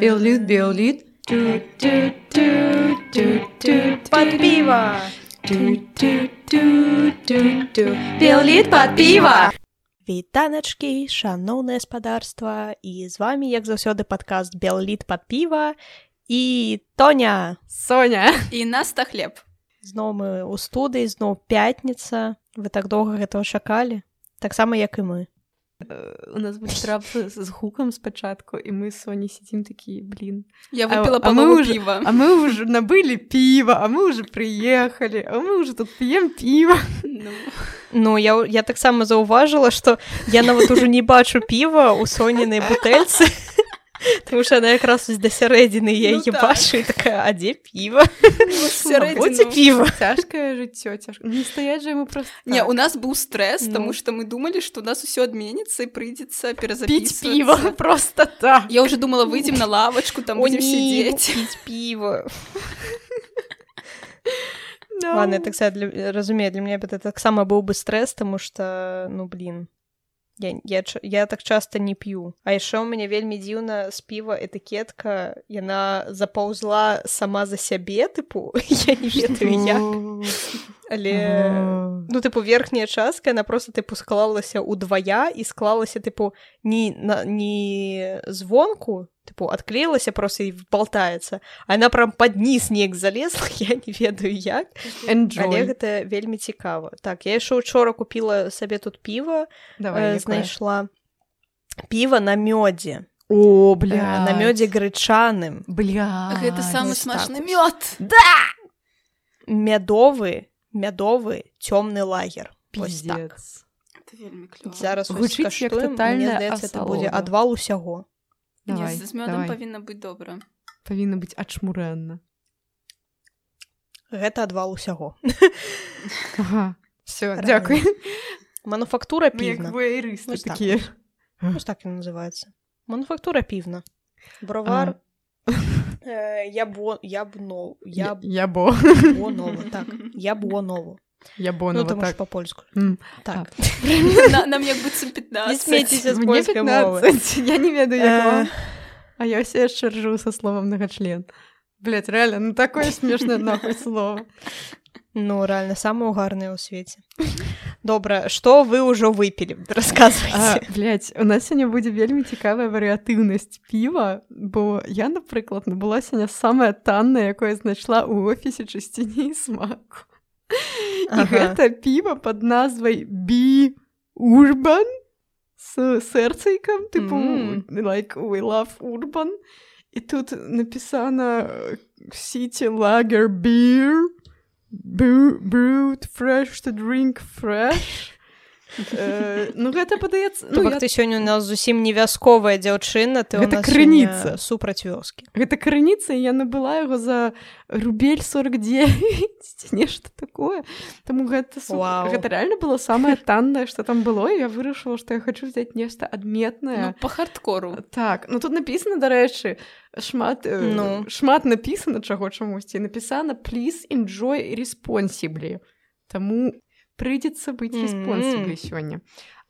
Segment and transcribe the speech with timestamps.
[0.00, 1.06] Беллит, беллит.
[4.10, 5.00] Под пиво!
[8.20, 9.50] Беллит под пиво!
[10.08, 15.74] Вітаначкі, шаноўнае спадарства і з вами як заўсёды падкаст Белліт пад піва
[16.30, 19.42] і Тоня Соня і наста хлеб
[19.82, 24.01] зноў мы ў студыі зноў пятніца Вы так доўга гэтага чакалі?
[24.39, 25.27] Таксама як і мы.
[26.35, 30.89] У нас будзе трап з гукам спачатку і мы Соні сидзім такі блин я А-
[31.01, 35.25] выпила а мы палову уже- пива а мы уже набылі піва а мы уже прыехалі
[35.25, 37.31] а мы уже тут п'ем піва Ну,
[37.93, 43.25] Ну я, я таксама заўважыла што я нават ужо не бачу піва ў соненай бутэльцы
[44.25, 46.41] Таму што яна якраз вось да сярэдзіны я Ну яе так.
[46.41, 48.05] бачу і такая а дзе піва
[49.53, 52.69] піва цяжкае жыццё цяжка не стаять же ему просто Не, так.
[52.69, 53.73] у нас быў стресс, Ну.
[53.73, 57.21] тому что мы думали, что у нас все отменится и придется піць перезаписываться.
[57.29, 61.31] піва просто так Я уже думала, выйдем на лавочку, там сидеть.
[61.35, 62.25] піць піва
[65.03, 65.15] No.
[65.15, 65.53] Ладно, я так
[66.13, 69.67] разумею, для меня это таксама быў бы стресс, тому что, ну, блин,
[70.41, 72.33] я, я, я так часто не п'ю.
[72.43, 78.51] А яшчэ ў мяне вельмі дзіўна з піва этыкетка, яна запаўзла сама за сябе, тыпу,
[78.89, 79.83] я не ведаю як,
[80.89, 81.15] але...
[82.09, 88.19] Ну, тыпу, верхняя частка, яна просто, тыпу, склалася ўдвая і склалася, тыпу, не, на, не
[88.27, 93.93] звонку, тыпу, адклеілася просто і болтаецца, а яна прям пад ніз неяк залезла, я не
[93.95, 94.67] ведаю як.
[95.07, 95.43] Enjoy.
[95.47, 96.91] Але гэта вельмі цікава.
[97.01, 99.47] Так, я яшчэ учора купіла сабе тут піва,
[99.79, 100.87] Давай, э, знайшла
[101.89, 106.35] піва на мёдзе, О, э, бля, на мёдзе грычаным, бля.
[106.43, 107.97] Это самый вот так смачный вот.
[107.99, 108.11] мед.
[109.47, 112.51] мядовы, мядовы цёмны лагер.
[112.75, 113.17] Вось так.
[113.17, 113.65] Пиздец.
[113.95, 114.75] Это вельмі клёво.
[114.75, 117.17] Зараз Гучыць як скаштуем, мне тотальная здаецца, это будзе асалода.
[117.17, 118.05] адвал усяго.
[118.65, 119.47] Не, Давай, з медом давай.
[119.47, 120.39] павінна быць добра.
[120.83, 122.19] Павінна быць ачмурэнна.
[124.11, 125.15] Гэта адвал усяго.
[126.37, 126.75] Ага.
[127.03, 127.45] Все, Правильно.
[127.47, 127.83] дзякуй.
[128.65, 129.71] Мануфактура Мы як півна.
[129.71, 130.79] воерысты Вось так такія.
[131.41, 132.51] Вось так ён называецца.
[132.87, 133.83] Мануфактура півна.
[134.41, 134.99] Бровар.
[136.05, 138.71] Э, ябо, ябно, Я, яб, я бо.
[138.73, 140.97] ябоново, так, ябоново.
[140.97, 141.10] Я
[141.53, 142.17] бо, Ну, ну, ж так.
[142.17, 142.63] по-польску.
[142.77, 142.97] М.
[143.23, 143.51] Так.
[144.31, 145.47] На- Нам як быццам 15.
[145.49, 147.01] Не смейцеся з Мне польскай мовы.
[147.01, 147.37] 15.
[147.47, 148.47] Я не ведаю, Э.
[149.17, 151.25] А я все яшчэ ржу со словом многочлен.
[151.79, 154.25] Блять, реально, ну такое смешное нахуй слово.
[155.13, 156.99] Ну, реально, самое угарное ў свеце.
[157.83, 159.57] Добра, што вы ўжо выпілі?
[159.69, 160.61] А, Расказвайце.
[160.75, 166.73] блять, у нас сёння будзе вельмі цікавая варыятыўнасць піва, бо я, напрыклад, набыла сёння самае
[166.73, 170.05] таннае, якое знайшла ў офісе чысціні і смаку.
[170.50, 171.24] І Ага.
[171.32, 173.74] гэта піва пад назвай бі
[174.14, 174.86] урбан
[175.56, 177.64] з сэрцайкам тыпу Мм.
[177.82, 179.30] like we love urban
[179.92, 181.78] і тут напісана э,
[182.12, 183.94] city lager beer
[184.70, 188.12] brew- brewed fresh to drink fresh
[188.93, 190.79] Э, ну гэта падаецца ну, я...
[190.79, 194.37] ты сёння у нас зусім не вясковая дзяўчына, ты ў Гэта нас крыніца.
[194.39, 195.27] супраць вёскі.
[195.35, 197.33] гэта крыніца і я набыла яго за
[197.67, 200.63] рубель 49 ці нешта такое
[201.03, 201.59] Таму гэта.
[201.69, 202.09] Вау.
[202.11, 205.75] гэта реально было самае таннае што там было і я вырашыла што я хочу взять
[205.75, 207.75] нешта Ну, адметнае по хардкору.
[207.91, 209.57] так ну тут написано дарэчы
[209.99, 211.03] шмат э, Ну.
[211.09, 215.59] шмат написано чаго чамусьці написано please enjoy responsibly
[216.07, 216.53] Таму
[217.01, 217.83] прыйдзецца быць Мгм.
[217.83, 219.01] респонсіблі сёння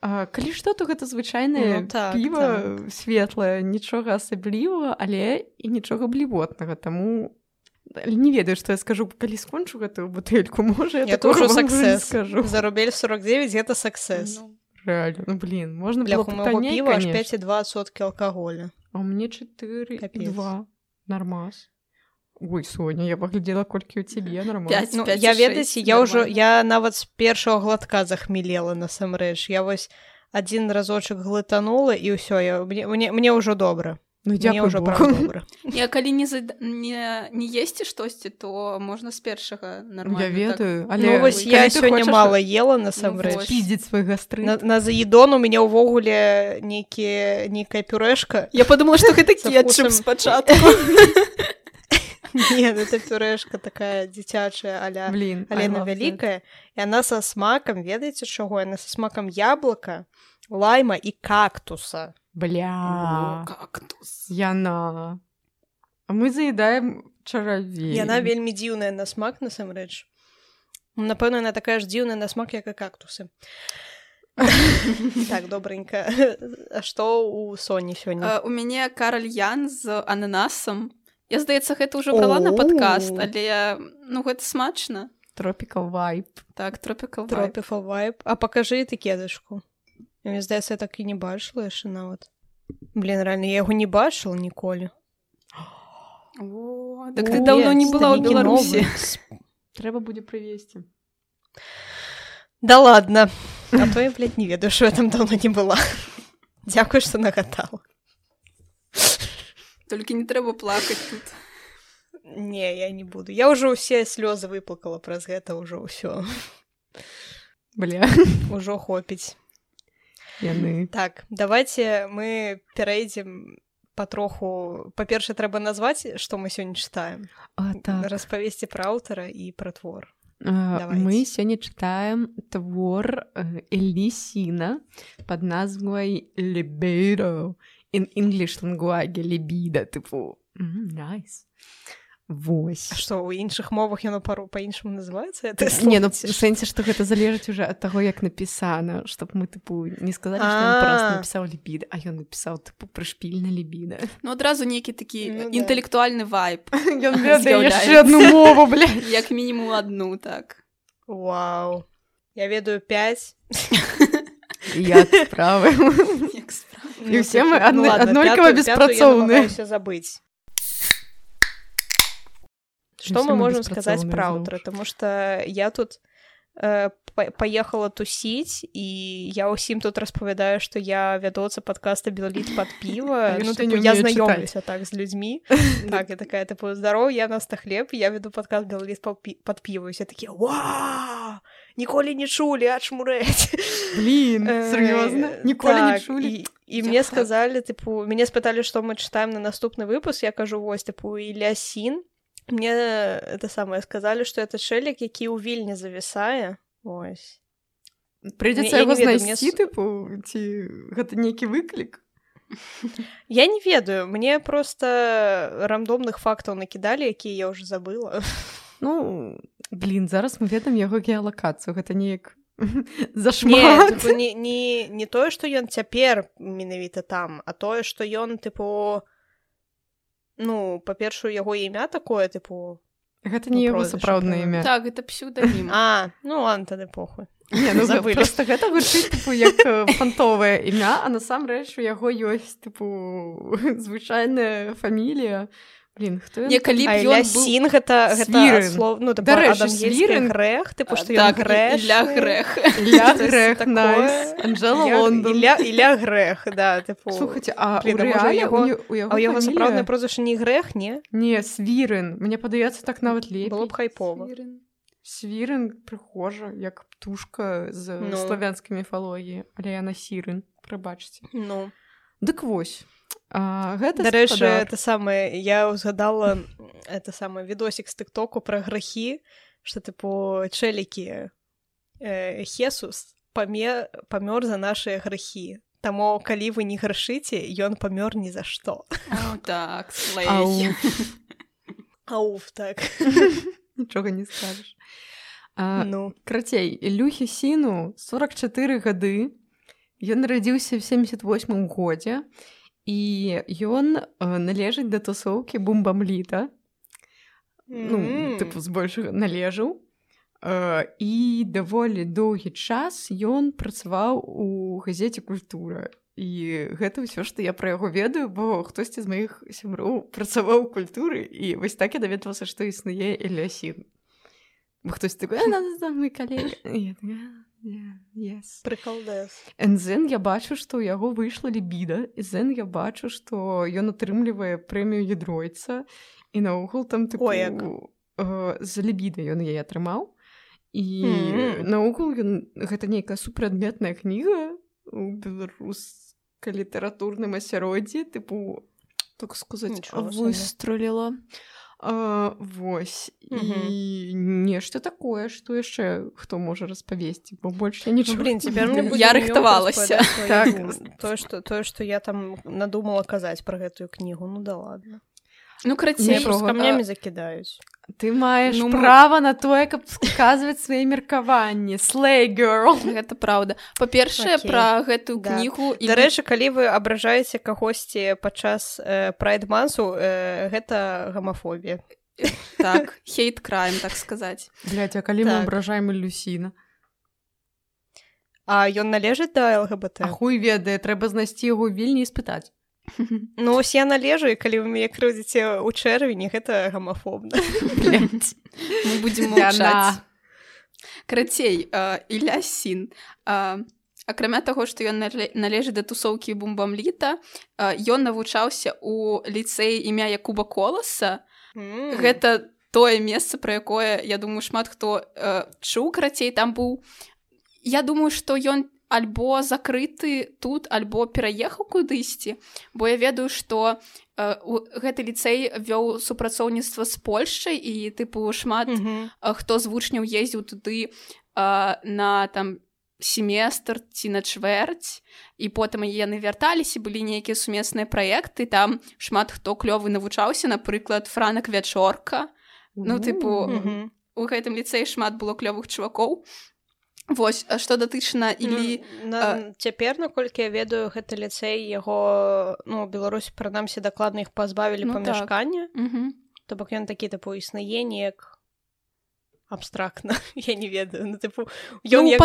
[0.02, 6.08] А, калі што то гэта звычайнае Ну, так, піва светлае нічога асаблівага але і нічога
[6.10, 7.36] блівотнага таму
[8.06, 11.46] не ведаю што я скажу калі скончу гэтую бутэльку можа я, Я тоже
[12.00, 14.40] скажу За рубель 49 гэта саксес.
[14.40, 17.38] Ну, реально ну блин можна Бля, піва аж конечно.
[17.38, 18.70] 5,2 соткі алкаголя.
[18.92, 20.22] А мне 4 Капец.
[20.22, 20.66] і 2
[21.06, 21.70] нормас
[22.50, 24.94] Ой Соня я паглядзела колькі у цябе нормас Пяць.
[24.94, 26.36] Ну, 5,6 я ведаеце, я ўжо нормально.
[26.36, 29.50] я нават з першага глотка захмелела насамрэч.
[29.50, 29.90] Я вось
[30.32, 33.98] адзін разочак глытанула і ўсё я мне, мне, мне ўжо добра.
[34.24, 34.78] ну ўжо.
[35.64, 36.54] Не, калі не, зад...
[36.60, 40.22] не, не есці штосьці, то можна з першага нормально.
[40.22, 42.86] я ведаю Ну але вось калі я сёння хочаш мала ела вось.
[42.86, 43.46] насамрэч.
[43.48, 48.46] піздзець свой гастрыт На, на заедон у мяне ўвогуле нейкі нейкая пюрэшка.
[48.46, 48.54] Так.
[48.54, 50.54] Я подумала, што гэта кетчуп спачатку.
[52.56, 58.60] Не, это пюрэшка такая дзіцячая аля блин Алена вялікая і яна са смакам ведаеце чаго
[58.64, 60.04] яна са смакам яблыка
[60.48, 62.14] лайма і кактуса.
[62.32, 63.44] Бля.
[63.44, 64.26] Кактус.
[64.32, 65.20] яна
[66.06, 70.08] а мы заедаем чаравей яна вельмі дзіўная на смак насамрэч
[70.96, 73.28] напэўна яна такая ж дзіўная на смак як і кактусы.
[75.28, 76.08] Так добренька
[76.72, 80.90] А што у соні сёння У мяне каральян з ананасам.
[81.32, 85.08] Я здаецца, гэта ўжо брала на падкаст, але ну гэта смачна.
[85.32, 86.44] Tropical vibe.
[86.52, 89.64] Так, тропікал тропіфал вайп а пакажы этыкетачку
[90.24, 92.30] мне здаецца я так і не бачыла яшчэ нават.
[92.94, 94.90] Блин реально я яго не бачыла ніколі.
[96.40, 98.86] О, так ты даўно не была ў Беларусі.
[99.72, 100.84] Трэба будзе прывесці.
[102.62, 103.28] да ладно
[103.72, 105.76] а то я блядь, не ведаю що я там давно не была.
[106.66, 107.82] Дзякуй што нагадала
[109.92, 111.22] Толькі не трэба плакаць тут.
[112.24, 116.24] не я не буду я ўжо ўсе слёзы выплакала праз гэта ўжо ўсё
[117.76, 118.04] Бля,
[118.52, 119.36] ўжо хопіць
[120.40, 120.88] яны.
[120.88, 123.58] так давайте мы перайдзем
[123.94, 128.06] патроху па-першае трэба назваць што мы сёння чытаем А, так.
[128.08, 130.08] распавесці пра аўтара і пра твор
[130.42, 130.98] Давайте.
[130.98, 134.80] Мы сёння чытаем твор э, Элісіна
[135.26, 137.54] пад назвай Libido
[137.92, 141.46] in English language libido тыпу nice.
[142.28, 142.88] Вось.
[142.96, 147.50] Што ў іншых мовах яно пару па-іншаму называецца Это Не, ну, сэнсе, што гэта залежыць
[147.52, 150.40] уже ад таго, як напісана, чтоб мы тыпу не сказалі,
[151.20, 154.00] напісаў лібіда, а ён напісаў тыпу прышпільна лібіда.
[154.22, 156.24] Ну адразу нейкі такі інтэлектуальны
[157.68, 158.88] яшчэ адну мову, бля.
[159.12, 160.64] Як мінімум адну так.
[161.06, 161.84] Вау
[162.34, 163.36] я ведаю 5
[164.74, 165.70] Я справы.
[167.08, 169.48] І ўсе мы адны- аднолькава беспрацоўныя.
[169.48, 170.22] забыць
[173.26, 174.58] мы Усе мы беспрацоўныя пра зноў аўтара.
[174.62, 175.98] Таму што я тут
[176.56, 178.86] э, па- паехала тусіць і
[179.32, 184.60] я ўсім тут распавядаю што я вядоцца падкаста белаліт пад піва ну, не я знаёмлюся
[184.60, 185.42] так з людзьмі
[185.90, 189.90] так і такая тыпу здароў я нас та хлеб я веду падкаст белаліт пад піва
[189.90, 191.40] усе такія ва
[191.76, 193.52] ніколі не чулі ачмурэць
[193.96, 195.28] Блін, Э, сур'ёзна?
[195.44, 196.28] Ніколі не так, чулі?
[196.28, 200.60] і, і мне сказалі тыпу мяне спыталі што мы чытаем на наступны выпуск я кажу
[200.60, 202.02] вось тыпу лясін
[202.48, 207.38] мне это самае сказалі што это чэлік які ў вільні завісае ось
[208.38, 210.40] Прыйдзецца яго не мне знайсці, с- тыпу, ці
[210.94, 211.98] гэта нейкі выклік?
[213.28, 214.86] я не ведаю мне просто
[215.66, 218.22] рандомных фактаў накідалі якія я ўжо забыла
[218.82, 219.38] Ну,
[219.72, 222.86] блін, зараз мы ведаем яго геалакацыю, гэта неяк не,
[223.16, 223.96] зашмат.
[223.98, 229.00] тыпу, не, не, не тое што ён цяпер менавіта там а тое што ён тыпу
[230.36, 232.78] ну па-першую яго імя такое тыпу
[233.24, 234.62] Гэта Ну, не яго прозвішча, сапраўднае імя.
[234.66, 235.70] Так, гэта псеўданім.
[235.70, 238.14] а ну ладно тады похуй Не, ну, забылі.
[238.18, 239.62] просто гэта гучыць тыпу як
[239.96, 245.46] фантовае імя, а насамрэч у яго ёсць тыпу звычайная фамілія.
[245.98, 246.48] Блін, хто ён?
[246.48, 249.12] Не, калі б А ён гэта гэта слов ну
[249.68, 251.76] свірын- грэх тыпу што Так, грэх.
[251.84, 253.58] Штось Грэх.
[254.40, 254.86] Анжела
[256.00, 257.80] грэх да тыпу Слухайце, а
[258.32, 262.16] яго- сапраўднае прозвішча не грэх не Не, свірын.
[262.20, 263.50] Мне падаецца так нават лепей.
[263.52, 264.28] было б хайпова
[265.04, 265.72] Свірын.
[265.84, 268.16] Прыхожа, як птушка з Ну.
[268.16, 271.20] славянскай міфалогіі, але яна сірын, прабачце.
[271.34, 271.70] ну
[272.22, 272.86] Дык вось.
[273.32, 276.36] А, гэта дарэчы это самае я ўзгадала
[276.84, 279.24] это самы відосік з тыктоку пра грахі
[279.64, 281.32] што тыпу чэлікі
[281.96, 285.64] э, хесус памер памёр за нашыя грахі.
[285.80, 288.84] Таму калі вы не грашыце ён памёр ні за што.
[289.08, 289.96] О, так.
[292.04, 292.84] Ауф так.
[293.80, 294.76] Нічога не скажаш.
[295.56, 296.12] А, ну.
[296.24, 299.32] Крацей, Ілюхі сіну 44 гады.
[300.04, 302.20] Ён нарадзіўся ў 78 годзе.
[302.20, 306.48] і ён э, належыць да тусоўкі бумбамліта.
[307.68, 308.38] ну, М.
[308.38, 309.80] тыпу збольшага належаў
[310.42, 317.56] э, і даволі доўгі час ён працаваў у газеце культура і гэта ўсё што я
[317.56, 322.44] пра яго ведаю бо хтосьці з маіх сяброў працаваў культуры і вось так я даведвалася
[322.44, 323.16] што існуе
[324.84, 325.38] лясін хтось такой
[325.90, 326.54] мой калег
[328.14, 328.62] yes.
[328.64, 332.10] прыкалдэс Энзен я бачу, што ў яго выйшла лібіда.
[332.18, 335.86] Зен я бачу, што ён атрымлівае прэмію ядройца
[336.32, 340.10] і наогул там э, за лібіда ён яе атрымаў.
[340.72, 341.70] І Мгм.
[341.70, 344.58] наогул ён гэта нейкая супрадметная кніга
[344.90, 348.66] у беларускай літаратурным асяроддзі тыпу
[349.22, 351.14] так сказаць выстраліла.
[351.14, 353.10] А, вось.
[353.30, 358.70] І нешта такое што яшчэ хто можа распавесці бо больш я Ну, нічога блин, цяпер
[358.94, 359.98] Я рыхтавалася.
[360.28, 360.48] Так.
[361.00, 365.00] тое што тое што я там надумала казаць пра гэтую кнігу ну да ладно
[365.64, 366.46] Ну просто Нічога.
[366.46, 367.58] камнямі закідаюць
[367.98, 371.76] Ты маеш Ну, ну, мы- права на тое, каб сказваць свае меркаванні.
[371.76, 372.78] Slay girl.
[372.96, 374.50] гэта праўда па-першае Окей.
[374.50, 375.30] пра гэтую Да.
[375.36, 381.78] кнігу і Дарэчы калі вы абражаеце кагосьці падчас э, прайдмансу э, гэта гамафобія
[382.58, 385.42] так хейт краем так сказаць Блядь, а калі мы Так.
[385.42, 386.52] абражаем Люсіна?
[388.46, 392.50] А ён належыць да ЛГБТ А хуй ведае, трэба знайсці яго вільні і спытаць.
[393.36, 397.36] Ну ось я належу і калі вы мяне крыўдзіце ў чэрвені гэта гамафобна.
[398.84, 399.34] Мы будзем
[401.06, 402.92] карацей э, Ілля сін.
[404.06, 407.18] Акрамя таго што ён нале- належыць да тусоўкі бумбамліта
[407.58, 411.22] э, ён навучаўся у ліцэі імя Якуба коласа.
[411.54, 416.82] Гэта тое месца пра якое я думаю шмат хто э, чуў карацей там быў.
[417.62, 422.36] Я думаю што ён альбо закрыты тут альбо пераехаў кудысьці
[422.74, 423.80] бо я ведаю што
[424.20, 429.10] э, у- гэты ліцэй вёў супрацоўніцтва з Польшчай і тыпу шмат Мгм.
[429.20, 430.92] а, хто з вучняў ездзіў туды
[431.34, 432.60] а, на там
[433.02, 435.02] семестр ці на чвэрць
[435.38, 441.48] і потым яны вярталіся былі нейкія сумесныя праекты там шмат хто клёвы навучаўся напрыклад франак
[441.48, 442.28] вячорка
[442.74, 443.92] Ну, тыпу, Мгм.
[444.16, 446.24] у гэтым ліцэі шмат было клёвых чувакоў
[447.14, 449.52] Вось а што датычна Ілі Ну, на...
[449.58, 455.04] цяпер наколькі я ведаю гэты ліцэй яго ну Беларусь прынамсі дакладна іх пазбавілі Ну, ну,
[455.04, 455.04] так.
[455.04, 456.14] памяшкання Мгм.
[456.46, 458.38] то бок ён такі тыпу існае неяк
[459.48, 462.20] абстрактна я не ведаю ну тыпу Ну, ён як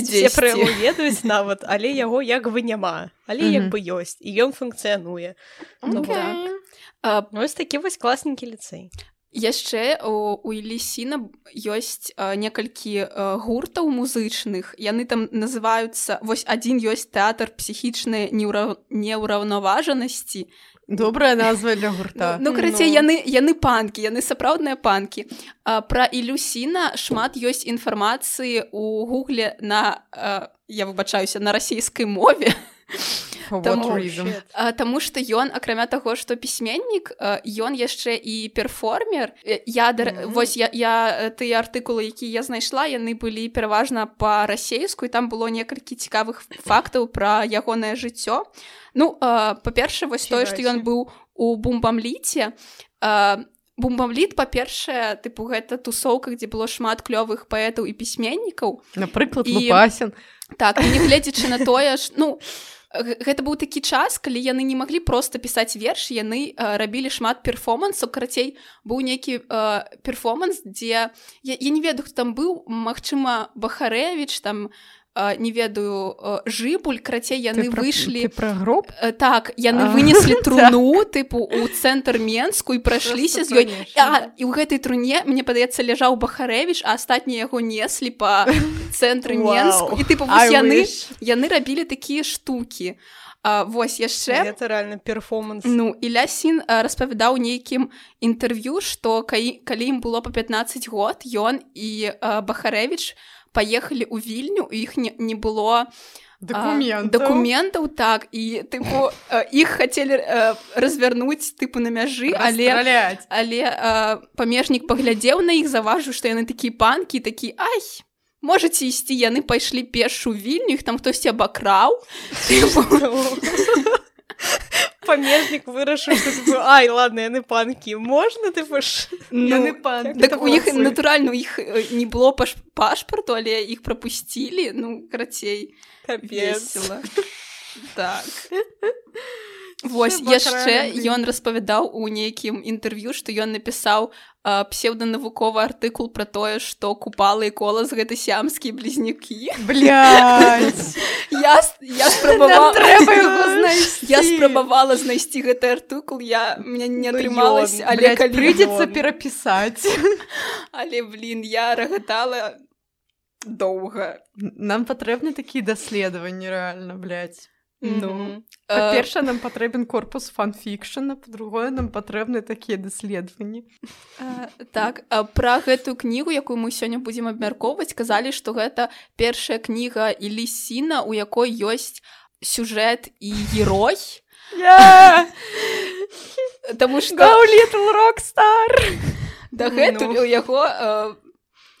[0.00, 0.46] дзесьці.
[0.46, 3.70] яго ведаюць нават але яго як бы няма але як Мгм.
[3.70, 5.34] бы ёсць і ён функцыянуе
[5.82, 6.14] Ну, Окей.
[6.14, 6.36] так.
[7.02, 8.90] А, ну, ось такі вось класненькі ліцэй
[9.32, 16.82] яшчэ у, у Ілісіна ёсць а, некалькі а, гуртаў музычных яны там называюцца вось адзін
[16.82, 18.76] ёсць тэатр псіхічнай неўра...
[18.90, 20.50] неўраўнаважанасці
[20.90, 22.38] Добрая назва для ну, гурта.
[22.40, 22.94] ну карацей Ну.
[22.98, 25.30] яны яны панкі яны сапраўдныя панкі
[25.62, 32.50] а, пра ілюсіна шмат ёсць інфармацыі у гугле на а, я выбачаюся на расійскай мове
[33.50, 33.98] For Таму-.
[34.54, 37.10] А, Таму што ён акрамя таго што пісьменнік
[37.44, 40.12] ён яшчэ і перформер Э, я дар...
[40.14, 40.30] Мгм.
[40.32, 45.50] вось я, я тыя артыкулы які я знайшла яны былі пераважна па-расейску і там было
[45.50, 48.44] некалькі цікавых фактаў пра ягонае жыццё
[48.94, 52.52] Ну а, па-першае вось тое што ён быў у бумбамліце
[53.80, 60.12] бумбамліт па-першае тыпу гэта тусоўка дзе было шмат клёвых паэтаў і пісьменнікаў Напрыклад, І- Лупасін.
[60.58, 62.44] Так, нягледзячы на тое ж ну г-
[62.94, 67.42] гэта быў такі час калі яны не маглі проста пісаць верш яны э, рабілі шмат
[67.46, 71.10] перформансу карацей быў нейкі э, перформанс дзе
[71.42, 72.64] я, я не ведаю хто там быў.
[72.66, 74.70] Магчыма бахарэвич там
[75.38, 76.14] не ведаю
[76.46, 78.92] жыбуль карацей яны Ты выйшлі Ты пра гроб?
[79.02, 83.64] Э, так яны А, вынеслі труну тыпу у цэнтр менску і прайшліся з ёй.
[83.98, 88.46] а, і ў гэтай труне мне падаецца ляжаў бахарэвич а астатнія яго неслі па
[88.94, 89.98] цэнтры менску.
[89.98, 91.10] І тыпу яны wish.
[91.20, 92.94] яны рабілі такія штукі.
[93.42, 94.52] А, вось яшчэ.
[94.60, 95.64] Рэальна перформанс.
[95.64, 97.88] Ну Ілля сін а, распавядаў нейкім
[98.20, 103.16] інтэрв'ю што калі, калі ім было па 15 год ён і а, бахарэвич
[103.52, 105.86] паехалі ў вільню у іх не, не было
[106.40, 107.12] Дакумент.
[107.12, 109.12] дакументаў так і тыпу
[109.52, 112.72] іх хацелі а, развярнуць тыпу на мяжы але
[113.28, 117.84] але а, памежнік паглядзеў на іх заважыў што яны такія панкі такі ай
[118.40, 122.00] можаце ісці яны пайшлі пешу вільню іх там хтосьці абакраў
[125.06, 130.48] памежнік вырашыў што тыпу, ай ладно яны панкі можна ты ж Яны ну, так у
[130.48, 135.74] іх натуральна у іх э, не было паш пашпарту але іх прапусцілі ну карацей
[136.06, 137.02] весела
[137.94, 138.24] так
[139.82, 144.12] Вось яшчэ ён распавядаў у нейкім інтэрв'ю што ён напісаў
[144.44, 150.84] а, псевданавуковы артыкул пра тое што купалы і колас гэта сямскія блізнякі Блядь.
[151.32, 154.06] я я Нам спрабавала трэба яго знайсці.
[154.12, 159.88] я спрабавала знайсці гэты артыкул я мне не атрымалася але калі прыйдзецца перапісаць.
[160.76, 162.52] але блин я рагатала
[163.48, 167.48] доўга Нам патрэбны такія даследаванні рэальна, блядь.
[167.80, 173.64] Ну э, Па-першае, нам патрэбен корпус фанфікшана, па-другое, нам патрэбны такія даследаванні.
[174.20, 175.02] э, так
[175.34, 181.02] пра гэтую кнігу якую мы сёння будзем абмяркоўваць казалі што гэта першая кніга Ілі сіна
[181.02, 182.02] у якой ёсць
[182.44, 183.96] сюжэт і герой!
[186.78, 187.16] Таму што
[187.48, 188.70] little rockstar!
[189.52, 190.22] дагэтуль Ну.
[190.22, 191.14] у яго э,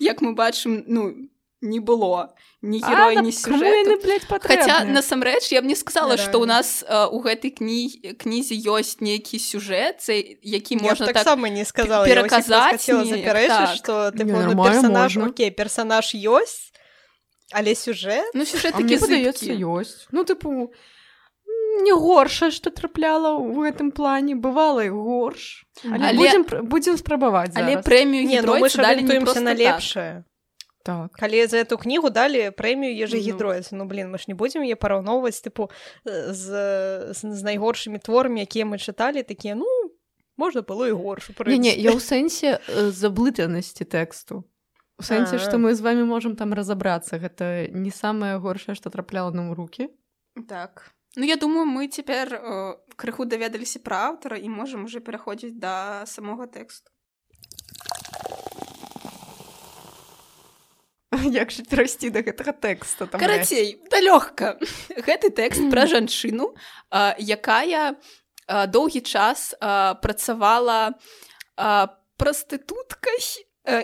[0.00, 1.14] як мы бачым ну
[1.62, 2.28] не было.
[2.62, 6.84] Ні героя ні кому сюжэту блядь, Хаця насамрэч я б не сказала што ў нас
[6.84, 11.64] э, у гэтай кні кнізе ёсць нейкі сюжэт цей які можна б так таксама не
[11.64, 13.76] сказала пераказаць так.
[13.76, 15.30] што Не, типу, ну, персонаж можна.
[15.32, 16.72] окей персонаж ёсць
[17.52, 19.52] але сюжэт ну сюжэт такі зыбкі.
[19.60, 20.08] ёсць.
[20.12, 20.72] Ну тыпу
[21.84, 25.64] не горшае што трапляла ў гэтым плане бывала і горш.
[25.84, 29.58] Але, Але- будзем будзем спрабаваць але прэмію не ну мы далі не на так.
[29.58, 30.24] лепшае
[30.82, 31.12] так.
[31.12, 33.04] Калі за эту кнігу далі прэмію Ну.
[33.04, 35.70] ежегідроец ну блин мы ж не будзем яе параўноўваць тыпу
[36.04, 36.46] э, з,
[37.12, 39.66] з, з найгоршымі творамі якія мы чыталі такія ну
[40.36, 44.44] можна было і горш не, не, я ў сэнсе э, заблытанасці тэксту.
[44.96, 49.30] У сэнсе што мы з вами можам там разабрацца гэта не самае горшае што трапляла
[49.30, 49.88] нам руки.
[50.48, 50.92] Так.
[51.16, 56.06] Ну я думаю мы цяпер э, крыху даведаліся пра аўтара і можам уже пераходзіць да
[56.06, 56.88] самога тэксту
[61.30, 64.58] як жа перайсці да гэтага тэкста там карацей да лёгка.
[65.06, 66.54] Гэты тэкст пра жанчыну
[67.18, 67.98] якая
[68.46, 69.54] доўгі час
[70.02, 70.94] працавала
[72.16, 73.20] прастытуткай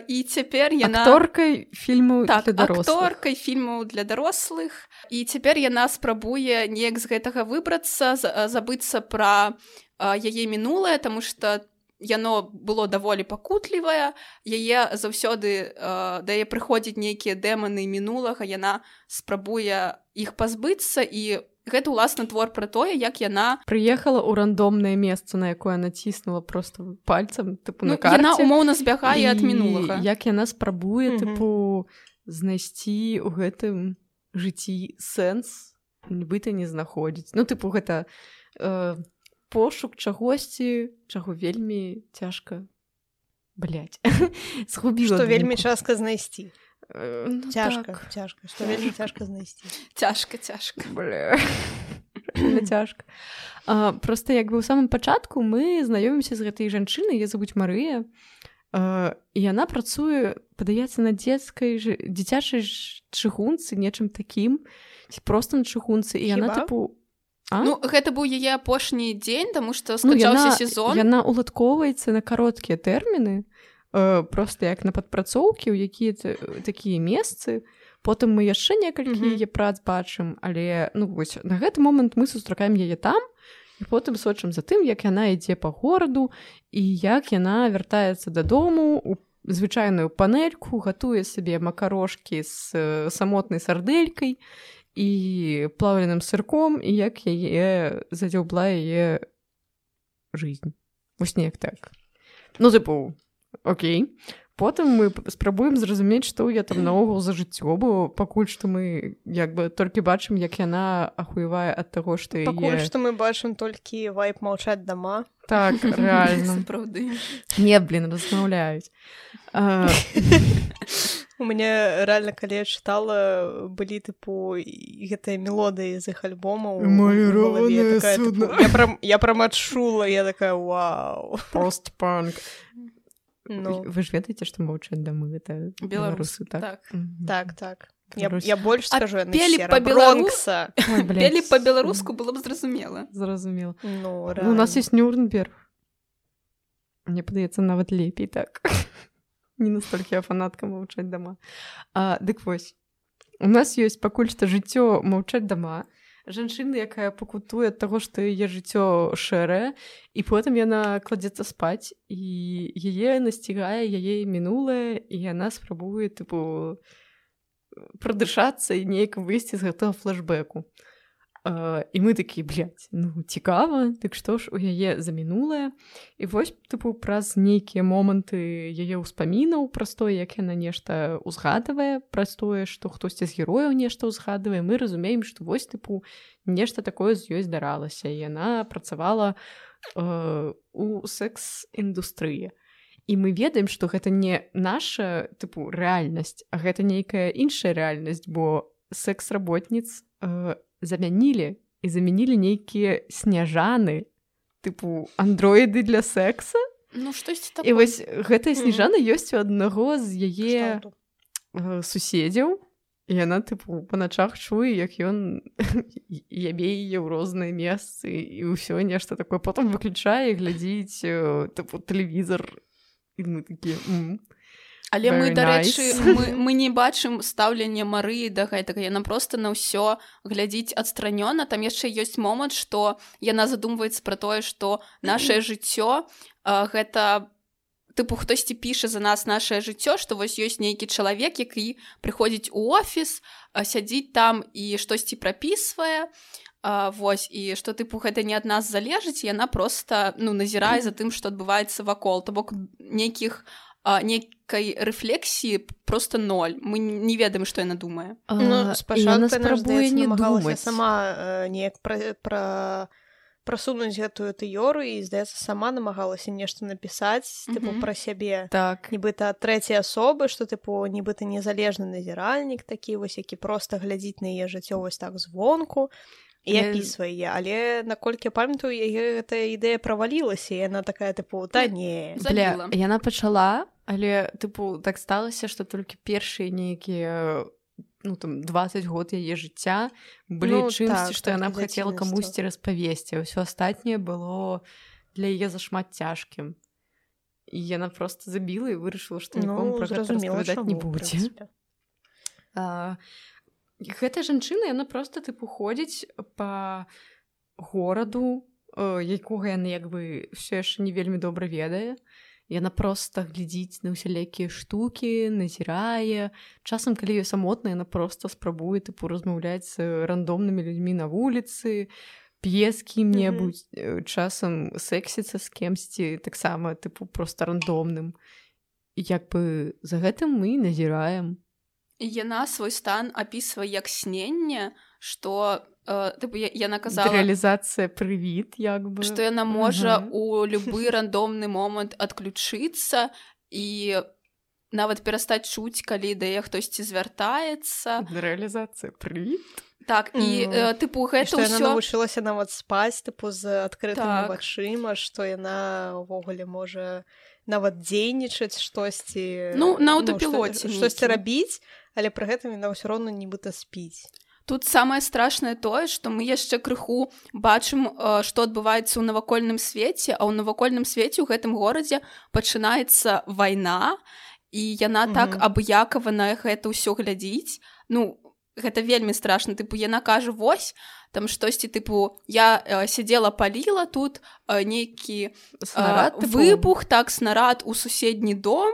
[0.08, 4.72] і цяпер яна акторкай фільму так акторкай фільмаў для дарослых.
[5.10, 8.14] І цяпер яна спрабуе неяк з гэтага выбрацца
[8.46, 9.58] забыцца пра
[9.98, 11.66] яе мінулае тому что
[11.98, 14.12] яно было даволі пакутлівае
[14.44, 21.90] яе заўсёды а, да яе прыходзіць нейкія дэманы мінулага яна спрабуе іх пазбыцца і гэта
[21.90, 27.56] ўласна твор пра тое як яна прыехала ў рандомнае месца на якое націснула просто пальцам
[27.58, 31.18] тыпу ну, на карце яна умоўна збягае ад І мінулага як яна спрабуе Мгм.
[31.18, 31.48] тыпу
[32.26, 33.76] знайсці ў гэтым
[34.36, 35.74] жыцці сэнс
[36.10, 37.34] нібыта не знаходзіць.
[37.34, 38.06] Ну тыпу гэта
[38.60, 38.94] э,
[39.48, 42.66] пошук чагосьці чаго вельмі цяжка.
[43.56, 44.00] Блять
[44.68, 46.52] згубіла што вельмі частка знайсці.
[46.92, 48.12] Э, ну, цяжка так.
[48.12, 49.64] цяжка што вельмі цяжка знайсці.
[49.94, 50.84] Цяжка цяжка.
[52.68, 53.04] Цяжка.
[53.66, 58.04] А, просто як бы ў самым пачатку мы знаёмімся з гэтай жанчынай я забудь Марыя.
[58.76, 62.60] І яна працуе падаецца на дзецкай дзіцячай
[63.14, 64.60] чыгунцы нечым такім
[65.08, 66.18] ці просто на чыгунцы.
[66.20, 66.95] І яна тыпу
[67.50, 67.62] А?
[67.62, 70.98] Ну гэта быў яе апошні дзень тому что Ну, скончаўся яна, сезон.
[70.98, 73.44] яна уладкоўваецца на кароткія тэрміны
[73.94, 76.12] э, просто як на падпрацоўкі ў якія
[76.66, 77.62] такія месцы.
[78.02, 82.74] Потым мы яшчэ некалькі яе прац бачым але ну вось на гэты момант мы сустракаем
[82.74, 83.22] яе там
[83.80, 86.30] і потым сочым за тым як яна ідзе па гораду
[86.70, 94.38] і як яна вяртаецца дадому у звычайную панельку гатуе сабе макарошкі з э, самотнай сарделькай
[94.96, 99.20] і плаўленым сырком і як яе задзяўбла яе
[100.32, 100.72] жизнь.
[101.20, 101.92] Вось неяк так.
[102.58, 103.14] Ну тыпу
[103.62, 104.16] Окей
[104.56, 109.54] потым мы спрабуем зразумець што я там наогул за жыццё бо пакуль што мы як
[109.54, 112.84] бы толькі бачым як яна ахуевае ад таго што пакуль яе...
[112.84, 115.24] што мы бачым толькі вайп маўчаць дома.
[115.46, 116.54] Так реально.
[116.58, 117.12] Сапраўды.
[117.56, 118.90] Не блин размаўляюць.
[119.52, 119.88] А,
[121.38, 126.80] у мяне рэальна калі я чытала былі тыпу гэтыя мелодыі з іх альбомаў.
[128.60, 132.34] Я прям я прям адчула я такая вау постпанк
[133.48, 137.26] ну вы ж ведаеце што маўчаць дамы гэта беларусы так так Мгм.
[137.26, 139.58] так так я, я больш скажу пелі.
[140.94, 141.18] Ой, блядь.
[141.26, 145.50] пелі па-беларуску было б зразумела зразумела ну, Ну, у нас есть Нюрнберг.
[147.06, 148.62] Мне падаецца нават лепей так.
[149.58, 151.36] Не настолькі я фанатка маўчаць дома.
[151.94, 152.74] А, дык вось.
[153.40, 155.86] У нас ёсць пакуль што жыццё маўчаць дома.
[156.26, 159.78] Жанчына, якая пакутуе ад таго, што яе жыццё шэрае,
[160.10, 166.82] і потым яна кладзецца спаць і яе насцігае яе мінулае і яна спрабуе тыпу
[168.02, 170.66] прадышацца і неяк выйсці з гэтага флэшбэку.
[171.46, 175.70] І мы такі блядь, ну цікава дык што ж у яе за мінулае
[176.18, 182.34] і вось тыпу праз нейкія моманты яе ўспамінаў праз тое як яна нешта ўзгадывае праз
[182.34, 186.02] тое што хтосьці з герояў нешта ўзгадывае мы разумеем што вось тыпу
[186.50, 189.38] нешта такое з ёй здаралася яна працавала
[189.94, 192.50] uh, у секс-індустрыі
[193.06, 198.66] і мы ведаем што гэта не наша тыпу рэальнасць а гэта нейкая іншая рэальнасць бо
[198.90, 204.06] секс-работніц uh, замянілі і замянілі нейкія сняжаны
[204.62, 206.58] тыпу андроіды для секса?
[206.94, 207.12] Ну
[207.62, 212.56] і вось гэтая сніжана ёсць у аднаго з яе э, суседзяў
[213.06, 215.42] і яна тыпу па начах чуе як ён
[216.30, 219.38] ябе яе ў розныя месцы і ўсё нешта такое.
[219.38, 222.42] Потым выключае глядзіць э, тыпу тэлевізор
[223.16, 223.76] і мы такія
[224.90, 226.14] Але мы Very дарэчы nice.
[226.14, 228.80] мы, мы не бачым стаўленне Марыі да гэтага.
[228.80, 231.46] Яна просто на ўсё глядзіць адстранёна.
[231.46, 236.06] Там яшчэ ёсць момант што яна задумваецца пра тое што нашее жыццё
[236.44, 237.26] а, гэта
[237.96, 242.76] тыпу хтосьці піша за нас нашее жыццё што вось ёсць нейкі чалавек які прыходзіць у
[242.76, 243.24] офіс
[243.56, 246.12] сядзіць там і штосьці прапісвае
[246.62, 250.92] а, вось і што тыпу гэта не ад нас залежыць яна просто ну назірае за
[250.92, 252.22] тым што адбываецца вакол.
[252.22, 253.42] То бок нейкіх
[253.86, 256.58] а, нейкай рэфлексіі просто ноль.
[256.58, 262.42] Мы не ведаем што яна думае Ну, спрабуе не думаць сама э, неяк пра, пра
[263.46, 267.80] прасунуць гэтую тэорыю і здаецца сама намагалася нешта напісаць тыпу Мгм.
[267.80, 268.90] пра сябе так.
[268.90, 274.50] Нібыта трэцяй асобы што тыпу нібыта незалежны назіральнік такі вось які проста глядзіць на яе
[274.50, 275.94] жыццё вось так звонку
[276.46, 281.66] і апісвае яе але наколькі памятаю яе гэтая ідэя правалілася і яна такая тыпу та
[281.66, 282.14] не.
[282.22, 287.46] Бля, яна пачала але тыпу так сталася што толькі першыя нейкія
[288.06, 289.90] ну там 20 год яе жыцця
[290.30, 294.62] былі Ну, ну, чымсьці так, што яна б хацела камусьці распавесці ўсё астатняе было
[295.18, 296.54] для яе зашмат цяжкім
[297.50, 301.30] і яна просто забіла і вырашыла што ну зразумела не будзе.
[302.56, 302.96] А,
[303.80, 306.86] гэтая жанчына яна просто тыпу ходзіць па
[307.58, 311.96] гораду э, якога яна як бы все яшчэ не вельмі добра ведае.
[312.48, 316.30] Яна просто глядзіць на усялякія штукі назірае.
[316.62, 321.90] Часам калі ёй самотна яна просто спрабуе тыпу размаўляць з рандомнымі людзьмі на вуліцы
[322.40, 328.14] п'е з кім-небудзь э, часам сэксіцца з кемсьці таксама тыпу просто рандомным.
[328.96, 331.44] Як бы за гэтым мы назіраем
[331.98, 338.82] яна свой стан апісвае як сненне што э, тыпу, я- яна казала рэалізацыя прывід як
[338.90, 340.10] бы што яна можа Мгм.
[340.12, 343.10] у любы рандомны момант адключыцца
[343.50, 344.02] і
[344.72, 349.40] нават перастаць чуць калі да яе хтосьці звяртаецца рэалізацыя прывід
[349.86, 354.30] так і Ну, э, тыпу гэта ўсё навучылася нават спаць тыпу з адкрытымі Так.
[354.30, 357.04] вачыма што яна ўвогуле можа
[357.46, 361.08] нават дзейнічаць штосьці Ну, на што- аўтапілоце штосьці нейкім.
[361.10, 361.60] рабіць
[361.96, 364.04] але пры гэтым яна ўсё роўна нібыта спіць
[364.46, 370.14] Тут самае страшнае тое, што мы яшчэ крыху бачым, э, што адбываецца ў навакольным свеце,
[370.14, 371.98] а ў навакольным свеце ў гэтым горадзе
[372.30, 373.98] пачынаецца вайна
[374.54, 375.42] і яна так Мгм.
[375.42, 377.58] абыякава на гэта ўсё глядзіць.
[377.88, 378.18] Ну
[378.56, 380.74] гэта вельмі страшна тыпу яна кажа вось
[381.12, 385.36] там штосьці тыпу я э, сядзела паліла тут э, нейкі
[386.20, 386.32] тыпу?
[386.32, 388.72] выбух так снарад у суседні дом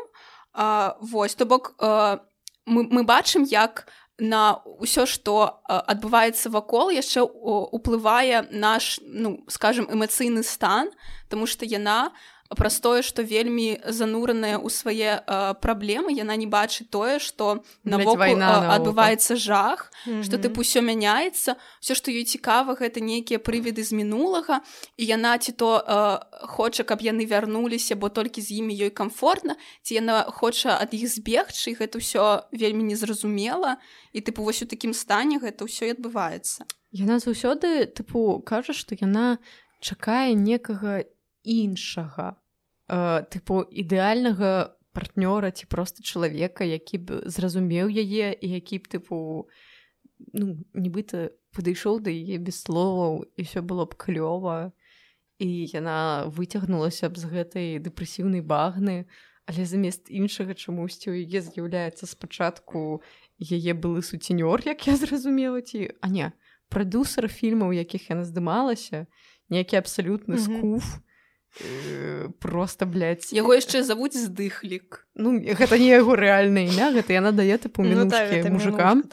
[0.52, 2.20] а, вось то бок а,
[2.66, 9.44] мы, мы бачым як на ўсё што а, адбываецца вакол яшчэ у- уплывае наш ну
[9.48, 10.90] скажем эмацыйны стан
[11.28, 12.12] тому что яна
[12.56, 18.36] праз тое што вельмі занураная ў свае а, праблемы яна не бачыць тое што навокал
[18.36, 18.70] наогул.
[18.70, 19.90] адбываецца жах
[20.22, 20.42] што Мгм.
[20.44, 24.60] тыпу ўсё мяняецца все што ёй цікава гэта нейкія прывіды з мінулага
[24.96, 29.56] і яна ці то э, хоча каб яны вярнуліся бо толькі з імі ёй комфортна
[29.82, 33.78] ці яна хоча ад іх збегчы і гэта ўсё вельмі незразумела
[34.12, 38.92] і тыпу вось у такім стане гэта ўсё і адбываецца Яна заўсёды тыпу кажа што
[39.00, 39.38] яна
[39.80, 41.08] чакае некага
[41.42, 42.36] іншага
[42.92, 49.48] э, тыпу ідэальнага партнёра ці проста чалавека які б зразумеў яе і які б тыпу
[50.36, 54.72] ну нібыта падышоў да яе без словаў і все было б клёва.
[55.42, 59.08] І яна выцягнулася б з гэтай дэпрэсіўнай багны
[59.48, 63.02] але замест іншага чамусьці у яе з'яўляецца спачатку
[63.40, 66.30] яе былы суценёр як я зразумела ці а не
[66.68, 69.08] прадусер фільмаў якіх яна здымалася
[69.50, 71.02] нейкі абсалютны скуф
[71.60, 73.32] э, просто блядь.
[73.32, 78.04] яго яшчэ завуць здыхлік ну гэта не яго рэальнае імя гэта яна дае тыпу Ну,
[78.08, 79.04] да, мужикам.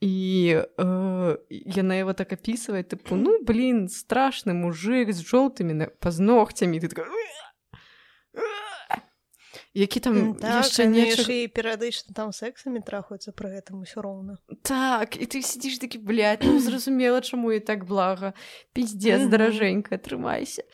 [0.00, 0.14] і
[0.62, 6.78] э, яна его так апісвае тыпу ну блин страшны мужик з жоўтымі пазногцямі.
[6.80, 7.08] Ты такая,
[9.74, 14.38] які там М, так, яшчэ яшчэ і перыядычна там сексамі трахаюцца пры гэтым усё роўна.
[14.64, 18.32] Так і ты сидзіш такі блядь, ну зразумела чаму і так блага.
[18.72, 20.64] Пиздец даражэнька трымайся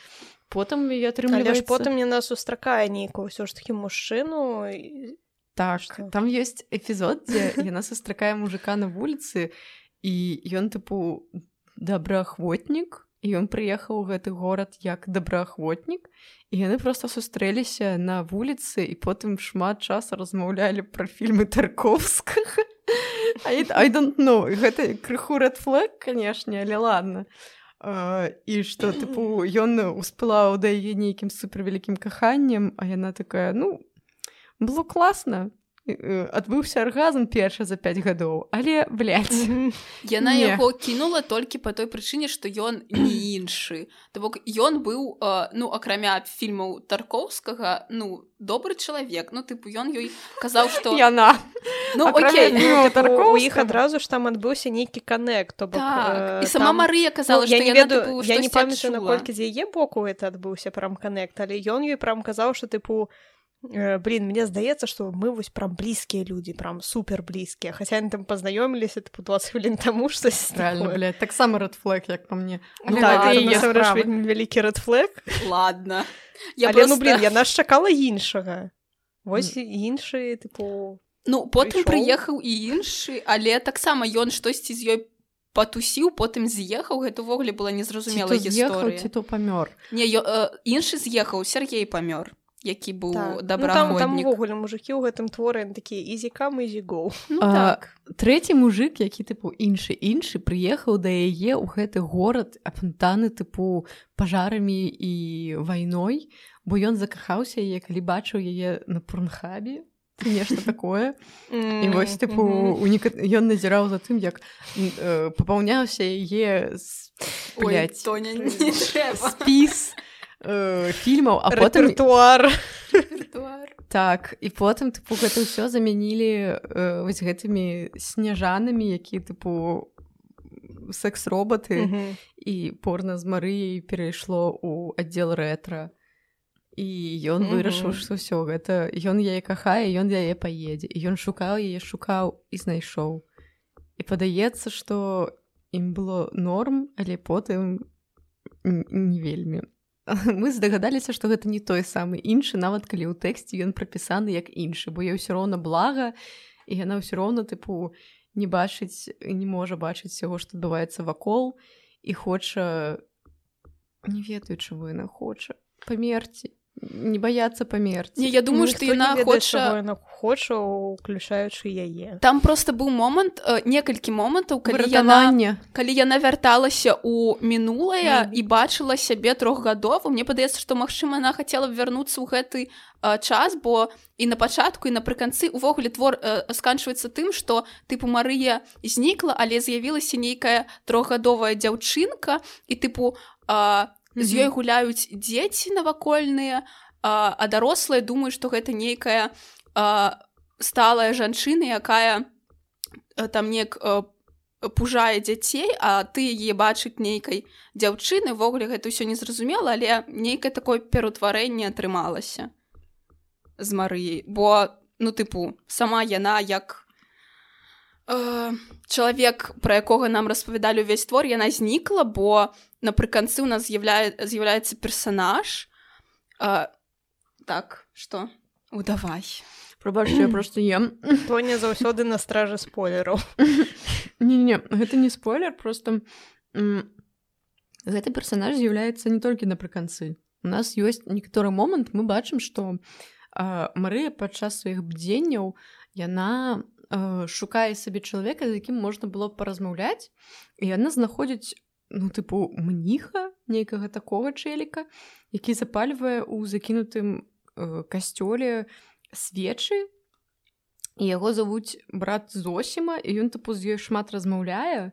[0.52, 5.16] потым атрымліваецца потым яна сустракае нейкую ўсё ж такі мужчыну і-
[5.54, 6.08] Так, Што?
[6.08, 9.52] там ёсць эпізод, дзе яна сустракае мужика на вуліцы
[10.00, 10.14] і
[10.48, 11.24] ён тыпу
[11.76, 16.08] добраахвотнік і ён прыехаў у гэты горад як добраахвотнік
[16.50, 22.64] і яны просто сустрэліся на вуліцы і потым шмат часу размаўлялі пра фільмы тарковскага
[23.46, 24.44] I, I don't know.
[24.44, 27.20] Гэта крыху red flag канешне але ладно.
[27.20, 33.82] Uh, і што тыпу ён успылаў да яе нейкім супервялікім каханнем а яна такая ну
[34.60, 35.50] было класна
[35.82, 39.34] адбыўся аргазм першы за 5 гадоў але блядь,
[40.06, 40.54] яна Не.
[40.54, 45.50] яго кінула толькі по той прычыне што ён не іншы То бок ён быў э,
[45.58, 51.34] ну акрамя фільмаў тарковскага ну добры чалавек ну тыпу ён ёй казаў што яна
[51.98, 56.44] ну, окей, ну, у іх адразу ж там адбыўся нейкі канект то так.
[56.44, 56.76] э, сама там...
[56.78, 60.70] Марыя казала ну, я не ведаю я не памятаю наколькі з яе боку это адбыўся
[60.70, 63.31] прям канект але ён ёй прям казаў что тыпу Э,
[63.62, 68.24] блин мне здаецца что мы вось прям блізкія людзі прям супер блізкія хаця они там
[68.24, 70.30] пазнаёміліся тыпу 20 хвілін таму что
[71.18, 76.04] таксама рэдфлек як по мне ну, да, вялікі рэдфлек ладно.
[76.56, 76.96] Я Але, просто...
[76.96, 78.70] ну блин яна ж чакала іншага
[79.24, 84.98] вось іншы тыпу ну потым прыехаў і іншы але таксама ён штосьці з ёй
[85.54, 91.44] патусіў потым з'ехаў гэта ўвогуле была незразумела гісторыя ці то памёр не э, іншы з'ехаў
[91.44, 93.42] Сергей памёр які быў так.
[93.46, 97.90] добраходнік ну, увогуле мужикі ў гэтым творы такі ізікам ізігоў ну, так.
[98.16, 104.86] трэці мужик які тыпу іншы іншы прыехаў да яе ў гэты горад апантаны тыпу пажарамі
[104.88, 105.12] і
[105.62, 106.30] вайной
[106.64, 109.82] бо ён закахаўся яе калі бачыў яе на пурнхабе
[110.24, 111.14] нешта такое.
[111.50, 113.10] І вось тыпу у нека...
[113.10, 114.40] ён назіраў за тым як
[114.76, 116.78] э, папаўняўся яе
[119.18, 119.94] спіс
[120.44, 122.50] э, фільмаў а потым туар
[123.88, 129.88] так і потым тыпу гэта ўсё замянілі э, вось гэтымі сняжанамі які тыпу
[130.92, 131.86] секс-роботы.
[131.86, 132.16] Mm -hmm.
[132.46, 135.90] і порна з марыяй перайшло у аддзел рэтра
[136.76, 136.86] і
[137.28, 141.80] ён вырашыў што ўсё гэта ён яе кахае ён яе паедзе і ён шукаў яе
[141.80, 143.22] шукаў і знайшоў
[143.98, 145.28] і падаецца што
[145.70, 147.78] ім было норм але потым
[148.64, 149.62] не вельмі
[150.26, 154.50] мы здагадаліся што гэта не той самы іншы нават калі ў тэксце ён прапісаны як
[154.50, 156.12] іншы бо я ўсё роўна блага
[156.66, 157.94] і яна ўсё роўна тыпу
[158.34, 161.54] не бачыць не можа бачыць сяго што адбываецца вакол
[162.02, 162.98] і хоча
[164.08, 165.54] не ведаю чаго яна хоча.
[165.86, 172.18] Памерці не баяцца памерці не я думаю што яна хоча хоча уключаючы яе.
[172.22, 178.42] Там просто быў момант э, некалькі момантаў калі яна калі яна вярталася у мінулае і
[178.46, 183.58] бачыла сябе трохгадову мне падаецца што магчыма она хацела б вярнуцца ў гэты э, час
[183.58, 189.34] бо і на пачатку і напрыканцы увогуле твор э, сканчваецца тым што тыпу Марыя знікла
[189.34, 192.38] але з'явілася нейкая трохгадовая дзяўчынка
[192.70, 193.18] і тыпу
[193.50, 196.62] а з ёй гуляюць дзеці навакольныя
[197.02, 199.30] а, а дарослыя думаюць што гэта нейкая
[200.60, 202.24] сталая жанчына якая
[203.32, 203.78] там неяк
[204.76, 207.44] пужае дзяцей а ты яе бачыць нейкай
[207.74, 212.52] дзяўчыны ввогуле гэта ўсё незразумела але нейкае такое пераўтварэнне атрымалася
[213.58, 214.22] з марыяй.
[214.26, 216.81] Бо ну тыпу сама яна як
[218.08, 218.52] э,
[218.88, 224.76] чалавек пра якога нам распавядалі ўвесь твор яна знікла бо напрыканцы у нас з'яўляе з'яўляецца
[224.76, 225.68] персонаж
[226.42, 226.72] а,
[227.46, 228.28] так что
[228.70, 229.24] удавай.
[229.78, 230.98] Прабач я просто ем.
[231.28, 233.18] То не заўсёды на стражы спойлераў.
[234.22, 236.00] Не не гэта не спойлер просто
[236.54, 240.14] гэты персонаж з'яўляецца не толькі напрыканцы.
[240.44, 242.78] У нас ёсць некаторы момант мы бачым что
[243.34, 245.56] Марыя падчас сваіх бдзенняў
[245.98, 250.12] яна шукае сабе чалавека з якім можна было паразмаўляць
[250.60, 251.56] і яна знаходзіць
[251.88, 254.84] ну тыпу мніха нейкага такога чэліка
[255.32, 257.24] які запальвае ў закінутым
[257.56, 258.68] э, касцёле
[259.12, 259.88] свечы
[261.00, 264.92] яго завуць брат зосіма і ён тыпу з ёй шмат размаўляе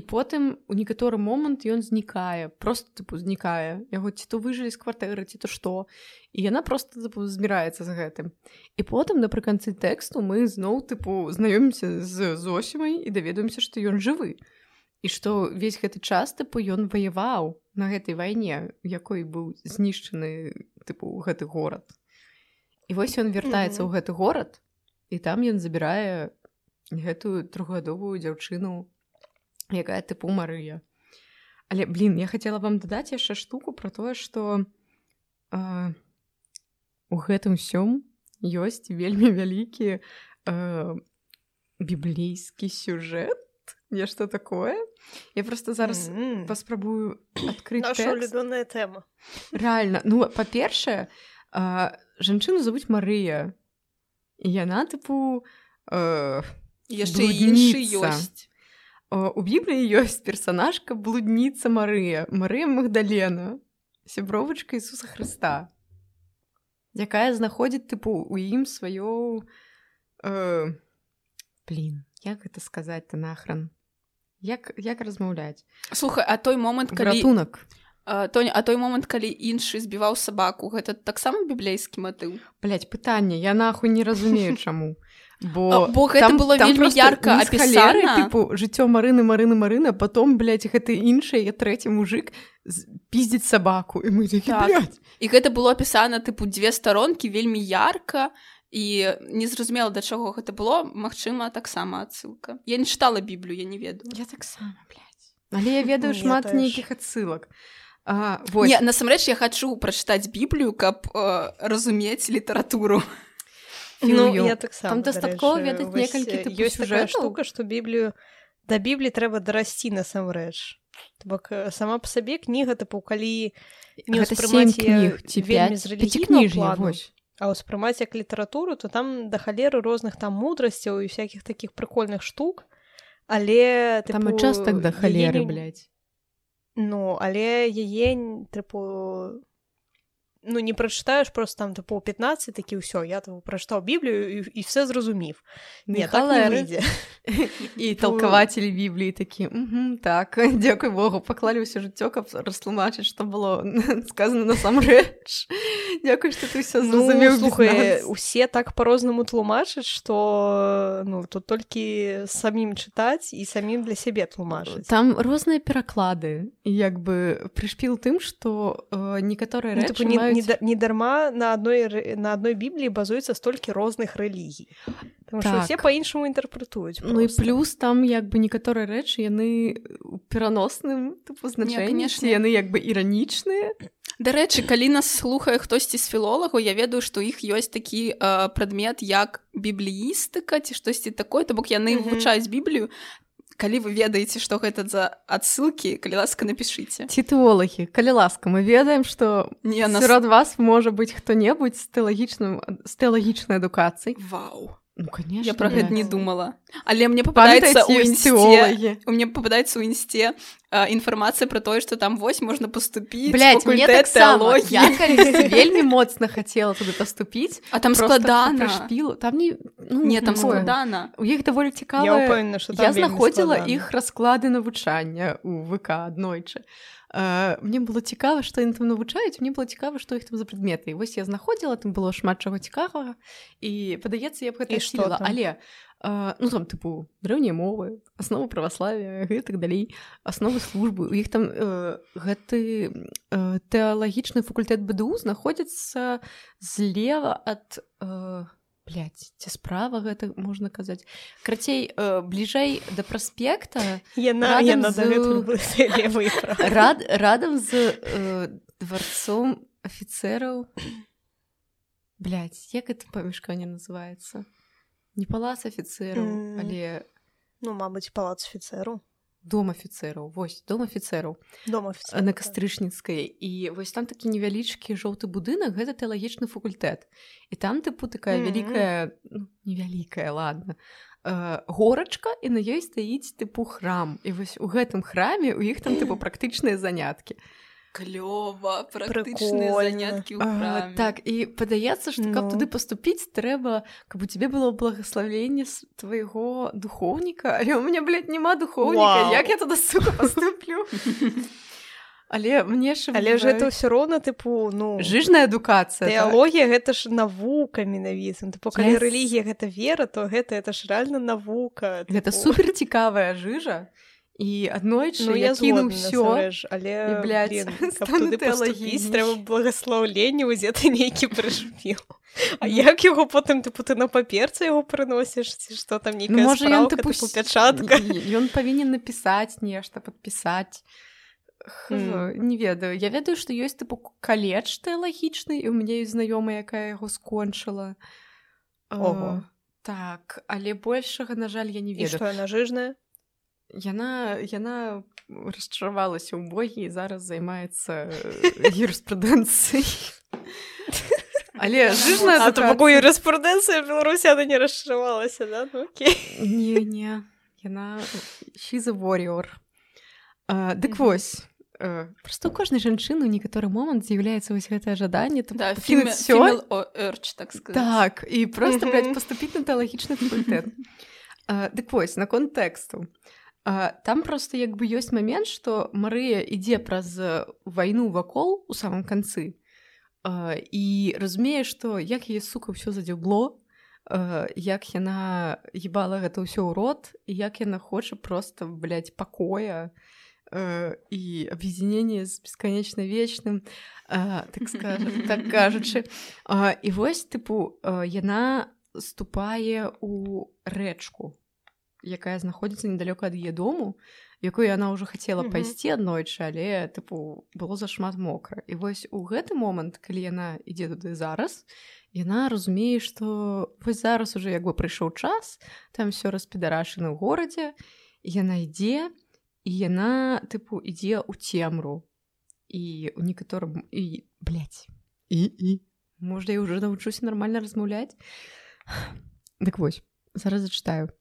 [0.00, 3.84] потым у некаторы момант ён знікае просто тыпу знікае.
[3.92, 5.84] Яго ці то выжылі з кватэры ці то што.
[6.32, 8.32] І яна просто збіраецца з гэтым.
[8.80, 14.40] І потым напрыканцы тэксту мы зноў тыпу знаёмімся з зосімай і даведаемся што ён жывы.
[15.04, 20.56] І што весь гэты час тыпу ён ваяваў на гэтай вайне якой быў знішчаны
[20.88, 21.84] тыпу гэты горад.
[22.88, 23.96] І вось ён вяртаецца ў mm -hmm.
[24.00, 24.60] гэты горад
[25.12, 26.32] і там ён забірае
[26.88, 28.88] гэтую трохгадовую дзяўчыну
[29.78, 30.80] якая тыпу марыя
[31.68, 34.64] але блин я хацела вам дадаць яшчэ штуку про тое что
[35.52, 35.92] э,
[37.08, 38.04] у гэтым сём
[38.42, 40.94] ёсць вельмі вялікі э,
[41.78, 43.38] біблейскі сюжэт
[43.90, 44.86] нешта такое.
[45.34, 46.46] Я просто зараз mm -hmm.
[46.46, 49.02] паспрабую адкрыць любёная тэма.
[49.52, 51.06] Реально ну па-першае
[52.20, 53.52] жанчыну завуць Марыя.
[54.38, 55.44] Яна тыпу
[56.88, 58.48] яшчэ іншы ёсць
[59.12, 63.60] у бібліі ёсць персонажка блудніца Марыя Марыя Магдалена
[64.08, 65.68] сябровачка Ісуса Хрыста
[66.96, 69.44] якая знаходзіць тыпу у ім сваё
[70.24, 70.72] э,
[71.68, 73.68] блин як гэта сказаць то нахран
[74.40, 77.68] як як размаўляць слухай а той момант калі ратунак
[78.04, 83.36] а, той а той момант калі іншы збіваў сабаку гэта таксама біблейскі матыў блять пытанне
[83.36, 84.96] я нахуй не разумею чаму
[85.42, 88.16] бо А, бо гэта было вельмі просто ярка апісана.
[88.16, 92.32] тыпу жыццё марыны марыны марына потом блять гэты іншы я трэці мужик
[93.10, 94.66] пиздзіць сабаку і мы такі, Так.
[94.66, 95.00] «Блядь».
[95.18, 98.30] і гэта было апісана тыпу дзве старонкі вельмі ярка
[98.70, 103.78] і незразумела да чаго гэта было магчыма таксама адсылка я не чытала біблію я не
[103.78, 105.26] ведаю я таксама блядь.
[105.50, 107.48] але я ведаю Я шмат нейкіх адсылак
[108.04, 113.02] а, вось Не, насамрэч я хачу прачытаць біблію каб э, разумець літаратуру
[114.02, 118.12] Ну, я таксама Там дастаткова ведаць некалькі тыпу ёсць такая штука што біблію
[118.66, 120.78] да бібліі трэба дарасці насамрэч
[121.18, 123.54] То бок сама па сабе кніга тыпу калі
[124.06, 126.92] не ўспрымаць вельмі з рэлігійнага
[127.42, 132.22] а ўспрымаць як літаратуру то там да халеры розных там мудрасцяў і всякихх таких прыкольных
[132.22, 132.64] штук.
[133.26, 135.90] Але там і тыпу, час так да халеры не- блядь.
[136.76, 138.14] Ну але яе
[138.52, 139.42] тыпу
[140.42, 144.60] ну не прачытаеш просто там тыпу 15 такі ўсё я тыпу прачытаў біблію і, і
[144.62, 145.42] все зразумів
[145.86, 146.80] не, так не
[147.76, 153.62] і толкавацелі бібліі такі «Мгм, так дзякуй богу паклалі ўсё жыццё каб растлумачыць што было
[154.10, 155.46] сказано насамрэч
[156.04, 162.74] Дякуй што ты Ну, зразумеў слухай усе так по-рознаму тлумачаць што ну тут толькі самім
[162.74, 169.20] чытаць і самім для сябе тлумачыць там розныя пераклады як бы прышпіл тым што э,
[169.22, 173.72] некаторыя Ну, рэчы не, не, да- не дарма на адной на адной бібліі базуецца столькі
[173.72, 174.68] розных рэлігій
[175.30, 175.64] Таму што Так.
[175.64, 182.06] усе па-іншаму інтэрпрэтуюць Ну і плюс там як бы некаторыя рэчы яны у пераносным значэнні
[182.08, 183.72] яны як бы іранічныя
[184.20, 189.02] Дарэчы калі нас слухае хтосьці з філолагу я ведаю што іх ёсць такі э, прадмет
[189.02, 192.04] як бібліістыка ці штосьці такое то бок яны Мгм.
[192.04, 192.88] вывучаюць біблію
[193.62, 197.06] калі вы ведаеце што гэта за адсылкі калі ласка напішыце.
[197.06, 200.02] Ці тэолагі калі ласка мы ведаем што не нас...
[200.02, 204.18] сярод вас можа быць хто-небудзь з тэалагічным з тэалагічнай адукацыяй.
[204.18, 206.54] Вау ну, конечно, я про гэта не думала.
[206.84, 210.36] Але мне попадаецца у тэолагі у мне попадаецца ў інсце
[210.68, 213.32] а, інфармацыя про тое што там вось можна паступіць
[214.68, 214.84] я
[215.56, 218.68] вельмі моцна хацела туды паступіць а там складана.
[218.68, 219.16] прышпілу.
[219.16, 221.08] там не ну, не там складана.
[221.16, 222.60] у іх даволі я цікава я вельмі
[222.92, 229.40] знаходзіла іх расклады навучання у ВК аднойчы Uh, мне было цікава што яны там навучаюць
[229.40, 230.92] мне было цікава што іх там за прадметы.
[230.92, 233.14] І вось я знаходзіла там было шмат чаго цікавага
[233.60, 234.80] і падаецца я б гэта
[235.18, 235.20] там?
[235.20, 235.60] але
[236.04, 239.94] uh, ну там тыпу дрэўнія мовы асновы праваславия гэтак далей
[240.24, 241.08] асновы службы.
[241.08, 242.90] У іх там uh, гэты
[243.30, 246.20] uh, тэалагічны факультэт БДУ знаходзіцца
[246.58, 248.48] злева ад uh,
[248.86, 251.06] Блядь, ці справа гэта можна казаць
[251.46, 255.06] крацей э, бліжэй да праспекта яна яна з-
[256.74, 260.66] рад радам з э, дворцом афіцераў
[262.18, 264.44] Блядь, як это памяшканне называется
[265.16, 266.58] не палац афіцераў М.
[266.58, 267.06] але
[267.62, 269.00] ну мабыць палац офіцеру
[269.42, 273.24] дом афіцераў вось дом афіцераў дом на офіцер кастрычніцкай.
[273.26, 277.06] І вось там такі невялічкі жоўты будынак гэта тэалагічны факультэт.
[277.50, 278.46] І там тыпу такая Мгм.
[278.46, 280.76] вялікая ну, невялікая ладно
[281.24, 284.18] э, горачка і на ёй стаіць тыпу храм.
[284.22, 287.36] І вось у гэтым храме у іх там тыпу практычныя заняткі
[287.92, 290.94] клёва практычныя заняткі А, храме.
[290.96, 292.50] так і падаецца што каб Ну.
[292.56, 298.28] туды паступіць трэба каб у тебе было благословенне з твайго духоўніка але у меня блядь,
[298.28, 299.32] няма духоўніка Вау.
[299.32, 300.86] як я туда сука паступлю
[302.32, 306.16] але мне ж але ж гэта ўсё роўна тыпу ну жыжная адукацыя так?
[306.16, 309.04] тэалогія гэта ж навука менавіта тыпу калі Yes.
[309.04, 312.40] рэлігія гэта вера то гэта это ж рэальна навука Гэта тыпу.
[312.40, 313.92] супер цікавая жыжа
[314.42, 319.12] і аднойчы Ну я кіну ўсё але блядь, блін, каб стану туды паступіць тэалагіняй.
[319.14, 322.02] трэба благослаўленне узеты нейкі прышпіл
[322.58, 326.44] А як яго потым тыпу ты на паперцы яго прыносіш ці што там Ну, нейкая
[326.48, 330.82] можа ён тыпу пячатка ён павінен напісаць нешта падпісаць
[331.62, 331.94] Хз,
[332.42, 332.98] не ведаю.
[332.98, 337.94] Я ведаю што ёсць тыпу каледж тэалагічны і у мяне ёсць знаёмая якая яго скончыла
[338.90, 339.44] Ого.
[339.86, 342.18] так але большага на жаль я не ведаю.
[342.18, 342.24] што
[343.74, 348.10] яна яна расчаравалася ў богі і зараз займаецца
[348.84, 349.86] юрыспрудэнцыяй
[351.58, 356.80] але жыжная А то пакуль адукацыя- юрыспрудэнцыя Беларусі она не расчаравалася да ну, окей не
[356.84, 357.22] не
[357.62, 357.98] яна
[358.88, 359.46] a warrior
[360.48, 361.04] а, дык Мгм.
[361.06, 361.46] вось
[361.78, 365.74] э, просто у кожнай жанчыны ў некаторы момант з'яўляецца вось гэтае жаданне Да,
[366.94, 367.74] urge, так сказать.
[367.78, 369.14] так і просто блядь, Мгм.
[369.14, 370.66] паступіць на тэалагічны факультэт
[371.72, 377.14] дык вось на контэксту А, там просто як бы ёсць момент што Марыя ідзе праз
[377.18, 379.54] э, вайну вакол у самом канцы
[380.22, 383.58] А, і разумее што як яе сука ўсё задзюбло
[384.10, 389.90] э, як яна ебала гэта ўсё ў рот як яна хоча просто блядь, пакоя
[390.50, 393.62] э, і аб'ядзянение з бесканечна вечным
[394.10, 396.06] э, так скажа, так кажучы
[396.46, 401.38] А, і вось тыпу яна ступае у рэчку
[402.02, 403.94] якая знаходзіцца недалёка ад яе дому
[404.42, 409.54] якую яна ўжо хацела пайсці аднойчы але тыпу было зашмат мокра і вось у гэты
[409.54, 411.62] момант калі яна ідзе туды зараз
[412.10, 415.62] яна разумее што вось зараз уже як бы прыйшоў час
[415.94, 417.72] там все распідарашана ў горадзе
[418.26, 419.14] яна ідзе
[419.62, 422.02] і яна тыпу ідзе ў цемру
[422.66, 424.88] і у некаторым і блядь,
[425.28, 425.70] і і
[426.18, 428.16] можа я уже навучуся нармальна размаўляць
[429.62, 430.02] дык вось
[430.34, 431.14] зараз зачытаю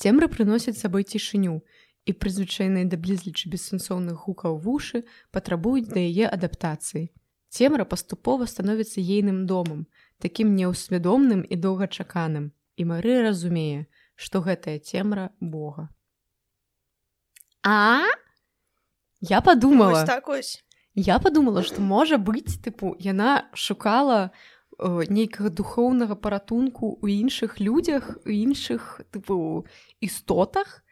[0.00, 1.60] цемры прыносяць з сабой цішыню
[2.08, 5.04] і прызвычайныя да блізлічы бессэнсоўных гукаў вушы
[5.36, 7.10] патрабуюць да яе адаптацыі
[7.52, 9.84] цемра паступова становіцца ейным домам
[10.24, 13.84] такім неўсвядомным і доўгачаканым і Мары разумее
[14.20, 15.88] што гэтая цемра Бога.
[17.64, 18.04] А?
[19.20, 20.00] Я подумала.
[20.00, 20.64] Вось так ось?
[20.94, 24.30] Я подумала, што можа быць тыпу яна шукала
[25.08, 29.66] нейкага духоўнага паратунку ў іншых людзях, у іншых тыпу
[30.00, 30.82] істотах.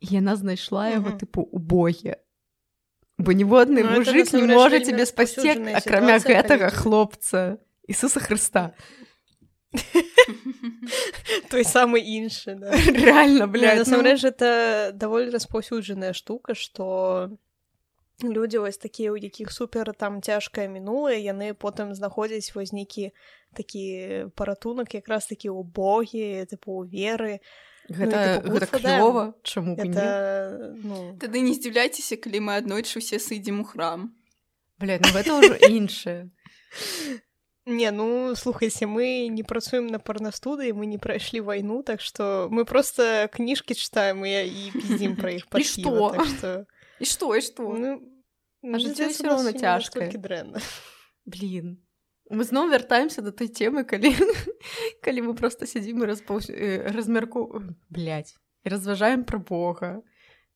[0.00, 1.18] Яна знайшла яго Мгм.
[1.18, 2.16] тыпу у боге.
[3.18, 7.58] Бо ніводны Ну, мужик не можа цябе спасці акрамя гэтага калі- хлопца
[7.88, 8.74] Ісуса Хрыста.
[11.50, 12.72] той самы іншы да.
[12.92, 17.30] Реально, Бля, ну, насамрэч это даволі распаўсюджаная штука што
[18.22, 23.12] людзі вось такія у якіх супер там цяжкае мінулае яны потым знаходзяць вось нейкі
[23.52, 27.40] такі паратунак якраз такі ў богі тыпу веры
[27.88, 33.62] гэта, тыпу, гэта клёва, чаму это ну Тады не здзіўляйцеся, калі мы аднойчы ўсе сыдзем
[33.62, 34.10] у храм.
[34.78, 36.30] Блядь, ну гэта ўжо іншае.
[37.66, 42.64] не ну слухайце мы не працуем на парнастудыі мы не прайшлі вайну так што мы
[42.64, 46.14] просто кніжкі чытаем і, і піздзім пра іх пад што?
[46.14, 46.48] так што
[47.00, 47.72] І што і што?
[47.76, 48.00] Ну,
[48.64, 50.02] А жыццё здаецца, ўсё у нас роўна не цяжкае.
[50.06, 50.58] настолькі дрэнна.
[51.26, 51.66] Блин.
[52.30, 54.10] Мы зноў вяртаемся да той темы калі
[55.04, 56.50] калі мы просто сядзім і распаўс...
[56.50, 58.34] э, размярку блядь,
[58.64, 60.02] і разважаем пра Бога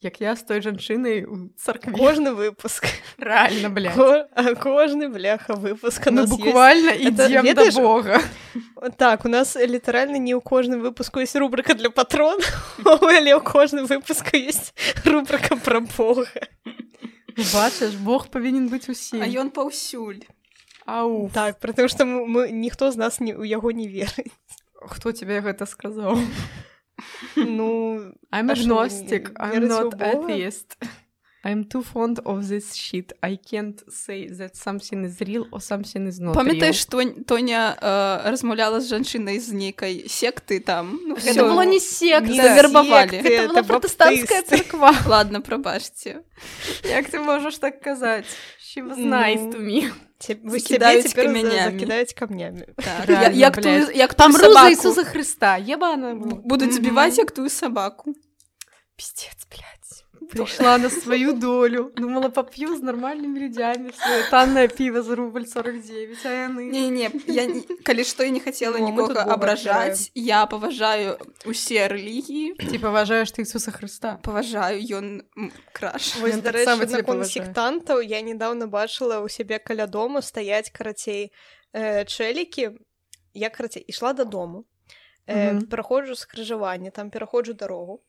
[0.03, 2.87] як я з той жанчынай у царкве Кожны выпуск.
[3.19, 3.95] реально блядь.
[3.95, 8.21] Ко- Кожны бляха выпуск у Мы нас буквально да ведаеш, Бога.
[8.97, 12.43] Так, у нас літаральна не ў кожным выпуску есть рубрика для патрона,
[12.85, 14.73] але ў кожным выпуску есть
[15.05, 16.29] рубрика пра Бога.
[17.37, 18.89] бачыш Бог павінен быць
[19.21, 20.25] А ён паўсюль.
[20.87, 24.33] Ау Так, потому что мы, мы ніхто з нас не, у яго не верыць.
[24.81, 26.17] хто тебе гэта сказаў
[27.37, 30.29] Ну, I'm А што, вы agnostic, не I'm верыце ў not Бога?
[30.29, 30.77] atheist.
[31.43, 33.13] I'm too fond of this shit.
[33.23, 36.83] I can't say that something is real or something is not Памятаеш, real.
[36.85, 41.01] што Тоня э, размаўляла з жанчынай з нейкай секты там.
[41.07, 41.49] Ну, Гэта всё.
[41.49, 42.29] было не секта.
[42.31, 43.11] Не завербавалі.
[43.11, 44.49] секты, Гэта была это пратэстанцкая баптысты.
[44.57, 44.93] царква.
[45.09, 46.21] Ладно, прабачце.
[46.85, 48.27] Як ты можаш так казаць?
[48.61, 49.91] She was nice Ну, to me.
[50.19, 51.79] Те- Вы Закидаюць себе теперь за- камянямі.
[51.79, 52.65] закидаюць камнямі.
[52.77, 53.07] Так.
[53.09, 53.65] Реально, Я- як блядь.
[53.87, 54.73] тую, як Там тую руза сабаку.
[54.73, 55.57] Ісуса Христа.
[55.59, 56.15] Ебана.
[56.15, 58.13] Б- Будуць збіваць як тую сабаку.
[58.97, 59.80] Пиздец, блядь.
[60.31, 61.93] Пришла на свою долю.
[61.97, 66.71] Думала, попью с нормальными людьми свое танное пиво за рубль 49, а яны...
[66.71, 70.11] Не-не, я не- калі што я не хацела Ну, нікога абражаць.
[70.15, 72.55] Я паважаю усе рэлігіі.
[72.59, 74.19] Ты паважаеш ты Ісуса Христа.
[74.23, 75.23] Паважаю ён
[75.73, 76.15] краш.
[76.21, 77.25] Паважае.
[77.25, 81.33] сектантаў я недавно бачыла ў сябе каля дома стаяць карацей
[81.73, 82.79] э, чэлікі
[83.35, 84.65] я карацей ішла дадому
[85.27, 85.67] э, Мгм.
[85.69, 88.03] праходжу скрыжаванне там пераходжу дарогу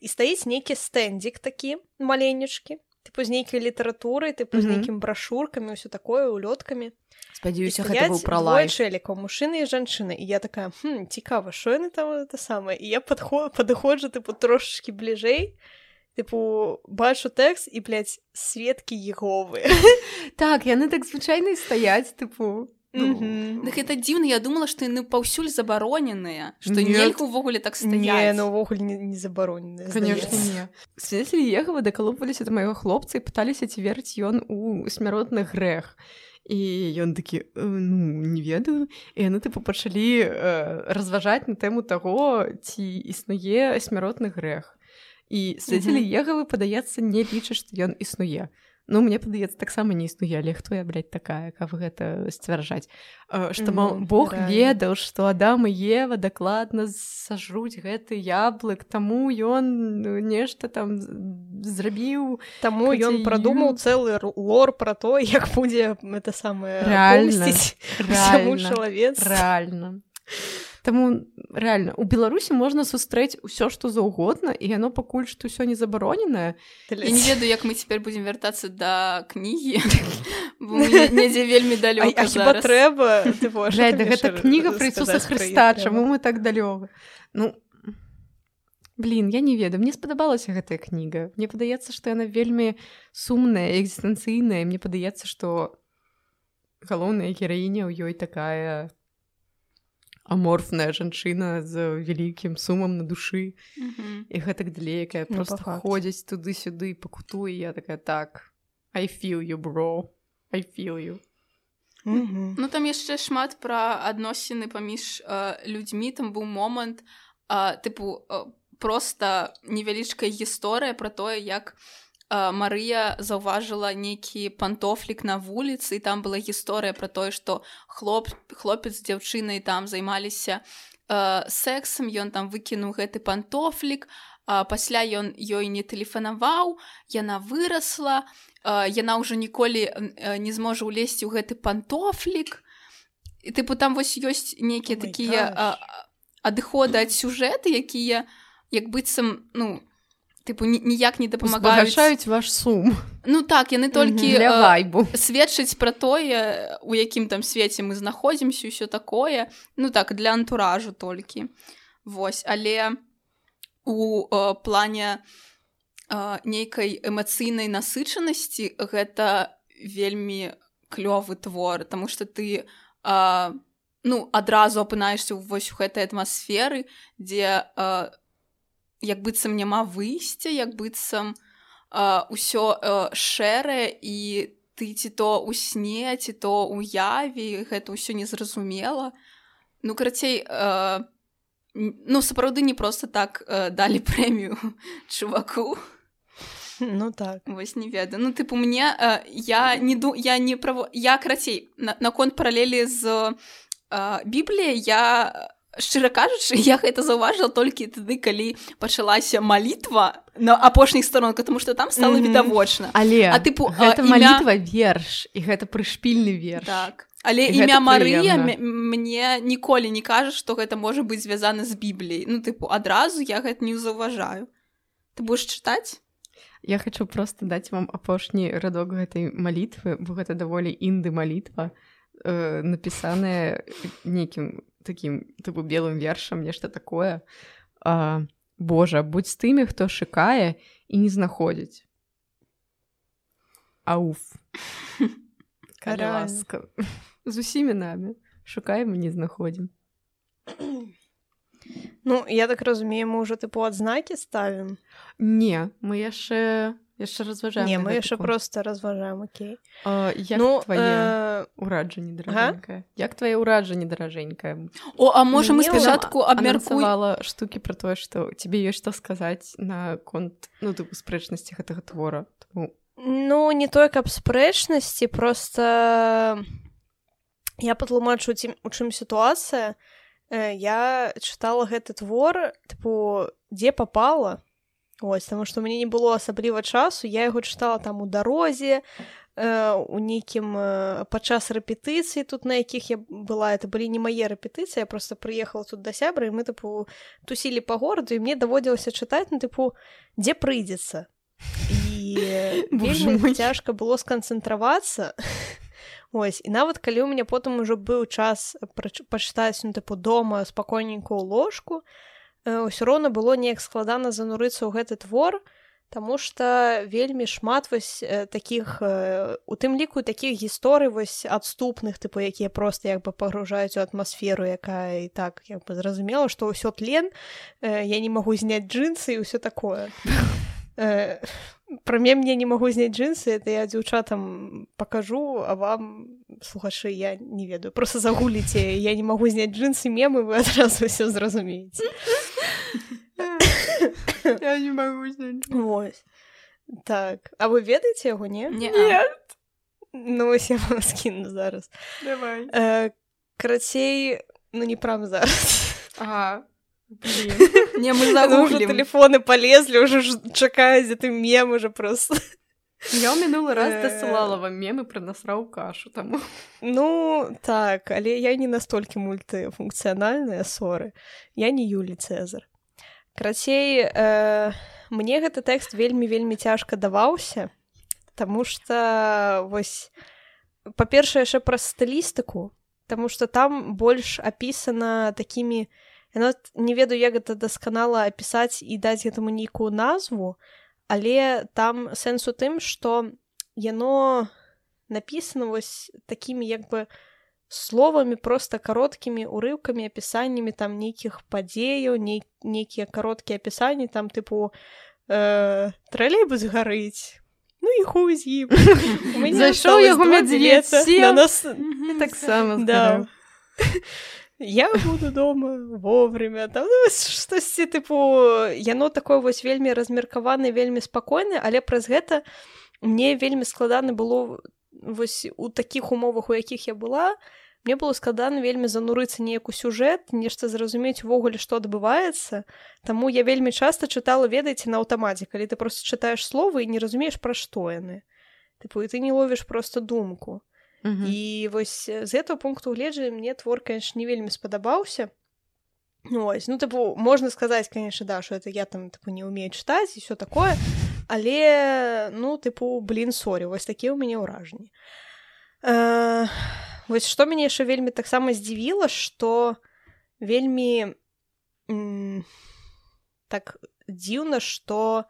[0.00, 4.72] і стаіць нейкі стэндзік такі маленечкі тыпу з нейкай літаратурай тыпу з Мгм.
[4.76, 6.92] нейкім брашуркамі ўсё такое улёткамі
[7.36, 8.72] Спадзяюся, гэта быў пра лайф.
[8.76, 12.88] чэлікаў мужчыны і жанчыны і я такая хм, цікава що яны там это самае і
[12.88, 15.56] я падход падыходжу тыпу трошачкі бліжэй
[16.18, 19.64] тыпу бачу тэкст і блядь, сведкі еговы
[20.36, 22.68] Так, яны так звычайна стаяць, тыпу.
[22.92, 23.62] Мгм.
[23.62, 28.34] Дык гэта дзіўна, я думала, што яны паўсюль забароненыя, што нельга ўвогуле так не стаяць.
[28.34, 30.66] ну ўвогуле не, не забаронены Конечно, не.
[30.98, 35.94] Свидетели Егова доколупваліся да майго хлопца і пыталіся ці верыць ён у смяротны грэх.
[36.50, 41.86] І ён такі «Э, ну не ведаю і яны тыпу пачалі э, разважаць на тэму
[41.86, 44.74] таго ці існуе смяротны грэх
[45.30, 48.50] і свяцілі егавы падаецца не лічыць што ён існуе
[48.90, 52.90] Ну мне падаецца таксама не існуе але хто я блядь, такая каб гэта сцвярджаць
[53.54, 60.18] што мол Бог ведаў што Адам і Ева дакладна сажруць гэты яблык таму ён ну,
[60.18, 60.98] нешта там
[61.62, 67.54] зрабіў Таму ён прадумаў цэлы лор пра то як будзе это самае рэальна
[68.58, 70.00] чалавек рэальна.
[70.90, 71.22] Таму
[71.54, 76.58] рэальна у Беларусі можна сустрэць усё што заўгодна і яно пакуль што ўсё не забароненае
[76.90, 79.78] Я не ведаю як мы цяпер будзем вяртацца да кнігі
[81.14, 82.26] недзе вельмі далёка
[82.58, 83.22] трэба
[84.02, 86.90] гэта кніга пра Ісуса Хрыста чаму мы так далёка
[87.38, 87.54] Ну
[88.98, 92.74] блин я не ведаю мне спадабалася гэтая кніга Мне падаецца што яна вельмі
[93.14, 95.78] сумная экзістэнцыйная мне падаецца што
[96.82, 98.90] галоўная гераіня ў ёй такая
[100.30, 104.18] аморфная жанчына з вялікім сумам на душы mm -hmm.
[104.30, 108.52] і гэтак далей якая ну, просто ходзіць туды-сюды пакутуе я такая так
[108.94, 110.08] I feel you bro.
[110.52, 111.18] I feel you
[112.06, 112.54] mm -hmm.
[112.58, 117.04] Ну там яшчэ шмат пра адносіны паміж э, людзьмі там быў момант
[117.48, 118.46] э, тыпу э,
[118.78, 126.22] просто невялічкая гісторыя пра тое як у Марыя заўважыла нейкі пантофлік на вуліцы і там
[126.22, 130.62] была гісторыя пра тое што хлоп хлопец з дзяўчынай там займаліся
[131.10, 134.06] э, сексам ён там выкінуў гэты пантофлік
[134.46, 136.78] а пасля ён ёй не тэлефанаваў
[137.10, 138.22] яна вырасла
[138.62, 142.62] э, яна ўжо ніколі э, не зможа ўлезці ў гэты пантофлік.
[143.42, 145.42] І тыпу там вось ёсць нейкія oh такія
[146.46, 148.22] адыходы ад сюжэты якія
[148.70, 149.82] як быццам ну
[150.44, 152.96] тыпу ніяк не дапамагаюць ваш сум.
[153.26, 155.04] Ну так яны толькі вайбу.
[155.12, 160.92] сведчыць пра тое у якім там свеце мы знаходзімся ўсё такое ну так для антуражу
[160.92, 161.52] толькі
[162.04, 162.96] Вось але
[163.84, 165.20] у э, плане
[166.08, 170.56] э, нейкай эмацыйнай насычанасці гэта вельмі
[170.88, 172.64] клёвы твор Таму что ты
[173.04, 173.52] э,
[174.02, 176.88] ну адразу апынаешься вось у гэтай атмасферы
[177.18, 178.10] дзе э,
[179.00, 181.34] як быццам няма выйсця як быццам
[181.90, 182.64] ўсё
[183.12, 184.16] шэрае і
[184.80, 189.12] ты ці то ў сне ці то уяве гэта ўсё незразумела.
[189.84, 191.04] Ну карацей а,
[191.74, 194.56] ну сапраўды не просто так а, далі прэмію
[195.08, 195.76] чуваку.
[196.80, 197.44] Ну так.
[197.44, 198.24] Вось не ведаю.
[198.24, 202.86] Ну тыпу мне а, я не ду я не право я карацей наконт на паралелі
[202.86, 203.34] з
[204.24, 205.04] біблія я
[205.78, 211.74] шчыра кажучы я гэта заўважыла толькі тады калі пачалася малітва на апошніх сторонках тому что
[211.74, 212.28] там стало mm -hmm.
[212.28, 212.90] відавочна.
[212.92, 214.10] Але а тыпу гэта імя...
[214.10, 217.06] малітва верш і гэта прышпільны вер так.
[217.22, 222.24] Але і імя Марыя мне ніколі не кажа што гэта можа быць звязана з бібліяй.
[222.28, 224.48] Ну тыпу адразу я гэта не заўважаю.
[225.14, 226.00] Ты будешь чытаць?
[226.62, 231.70] Я хочу просто даць вам апошні радок гэтай малітвы бо гэта даволі інды малітва
[232.24, 233.62] э, напісаная
[234.04, 234.60] нейкім
[234.90, 237.22] таким тыпу белым вершам нешта такое.
[237.84, 238.26] А,
[238.58, 240.58] Божа будь з тымі хто шыкае
[240.90, 241.86] і не знаходзіць.
[243.86, 244.34] Ауф.
[245.86, 246.66] Ласка.
[247.24, 248.14] З усімі намі.
[248.44, 249.70] Шукаем не знаходзім.
[252.04, 254.76] Ну я так разумею мы ўжо тыпу адзнакі ставім
[255.18, 259.56] не мы яшчэ яшчэ разважаем не мы яшчэ просто разважаем Окей.
[259.84, 267.58] Ну твоя ураджанне даражэнькая як твоя ураджанне даражэнькая о а можа мы спачатку абмеркавала штукі
[267.58, 272.26] про тое што тебе ёсць што сказаць на конт ну ты спрэчнасці гэтага твора.
[272.40, 272.72] Тому...
[272.96, 276.44] ну не той каб спрэчнасці просто
[277.60, 279.76] я патлумачу у чым сітуацыя
[280.30, 284.40] я чытала гэты твор тыпу дзе попала
[285.00, 287.06] Ось, таму што мне не было асабліва часу.
[287.08, 288.82] Я яго чытала там у дарозе
[289.36, 294.28] э, у нейкім э, падчас рэпетыцыі тут на якіх я была это былі не мае
[294.28, 296.84] рэпетыцыі я просто прыехала тут да сябры і мы тыпу
[297.24, 299.72] тусілі па гораду і мне даводзілася чытаць ну тыпу
[300.20, 301.08] дзе прыйдзецца
[303.32, 305.16] цяжка было сканцэнтравацца
[306.12, 308.52] Ось і нават калі ў мяне потым ужо быў час
[309.08, 311.88] пачытаць ну тыпу дома спакойненькую ложку то
[312.66, 315.40] ўсё роўна было неяк складана занурыцца ў гэты твор
[315.90, 317.98] Таму што вельмі шмат вось
[318.30, 323.82] такіх у тым ліку такіх гісторый вось адступных тыпу якія просто як бы пагружаюць у
[323.82, 327.10] атмасферу якая і так як бы зразумела што ўсё тлен
[327.62, 329.90] я не магу зняць джинсы і ўсё такое
[331.84, 336.08] пра мне не магу зняць джинсы это я дзяўчатам пакажу а вам
[336.42, 338.58] слухашы я не ведаю просто загуліце
[338.90, 341.84] я не магу зняць джинсы мемы вы адразу ўсё зразумееце
[344.40, 345.06] Я не могу.
[345.48, 346.04] Вось.
[346.84, 348.50] Так, а вы ведаеце яго не?
[349.92, 351.70] Ну вось я вам скіну зараз.
[352.04, 352.46] давай.
[352.52, 352.90] Э,
[353.36, 354.20] Карацей,
[354.52, 355.74] ну не прям зараз.
[355.98, 356.44] Ага.
[356.90, 357.38] Блин.
[357.78, 358.68] не мы загуглим.
[358.68, 362.18] телефоны полезли, уже ж чакаюць, дзе ты мем уже просто.
[362.92, 363.82] Я ў мінулы раз Э.
[363.82, 366.18] дасылала вам мемы пра насраў кашу таму.
[366.60, 370.92] Ну так, але я не настолькі мультыфункцыянальная соры.
[371.36, 372.48] Я не Юлі Цезар.
[373.14, 374.52] Карацей, э,
[374.90, 377.50] мне гэты тэкст вельмі вельмі цяжка даваўся,
[378.16, 379.92] Таму што вось
[380.76, 382.50] па-першае яшчэ пра стылістыку,
[382.88, 388.78] Таму што там больш апісана такімі я нават не ведаю, як гэта дасканала апісаць і
[388.78, 390.36] даць гэтаму нейкую назву,
[390.88, 393.12] але там сэнс у тым, што
[393.54, 394.26] яно
[394.88, 396.86] напісана вось такімі як бы
[397.50, 404.50] словамі просто кароткімі урыўкамі апісаннямі там нейкіх падзеяў ней, нейкія кароткія апісанні там тыпу
[405.10, 407.18] э, тралейбус гарыць
[407.60, 408.48] ну і хуй з ім
[409.42, 410.06] Зайшоў яго
[410.86, 411.00] сеў.
[411.00, 411.46] на нас.
[411.98, 413.06] Таксама да.
[414.42, 416.48] Я буду дома вовремя.
[416.48, 422.24] Там ну, штосьці тыпу яно такое вось вельмі размеркаваны вельмі спакойны але праз гэта
[422.80, 424.40] мне вельмі складана было
[424.72, 427.20] вось у такіх умовах у якіх я была
[427.68, 432.48] мне было складана вельмі занурыцца неяк у сюжэт нешта зразумець увогуле што адбываецца.
[432.88, 436.80] Таму я вельмі часта чытала ведаеце на аўтамаце калі ты просто чытаеш словы і не
[436.80, 438.08] разумееш пра што яны.
[438.56, 440.40] Тыпу і ты не ловіш просто думку
[440.82, 441.06] Мгм.
[441.06, 445.10] і вось з гэтага пункту гледжання мне твор конечно не вельмі спадабаўся
[446.04, 449.50] Ну, ось ну тыпу можна сказаць конечно да что это я там тыпу не умею
[449.50, 450.56] чытаць і все такое
[451.08, 454.72] але ну тыпу блин сорі вось такія ў мяне ўражанні
[455.60, 456.24] э,
[456.88, 459.60] вось што мяне яшчэ вельмі таксама здзівіла что
[460.20, 460.96] вельмі
[463.28, 465.04] так дзіўна что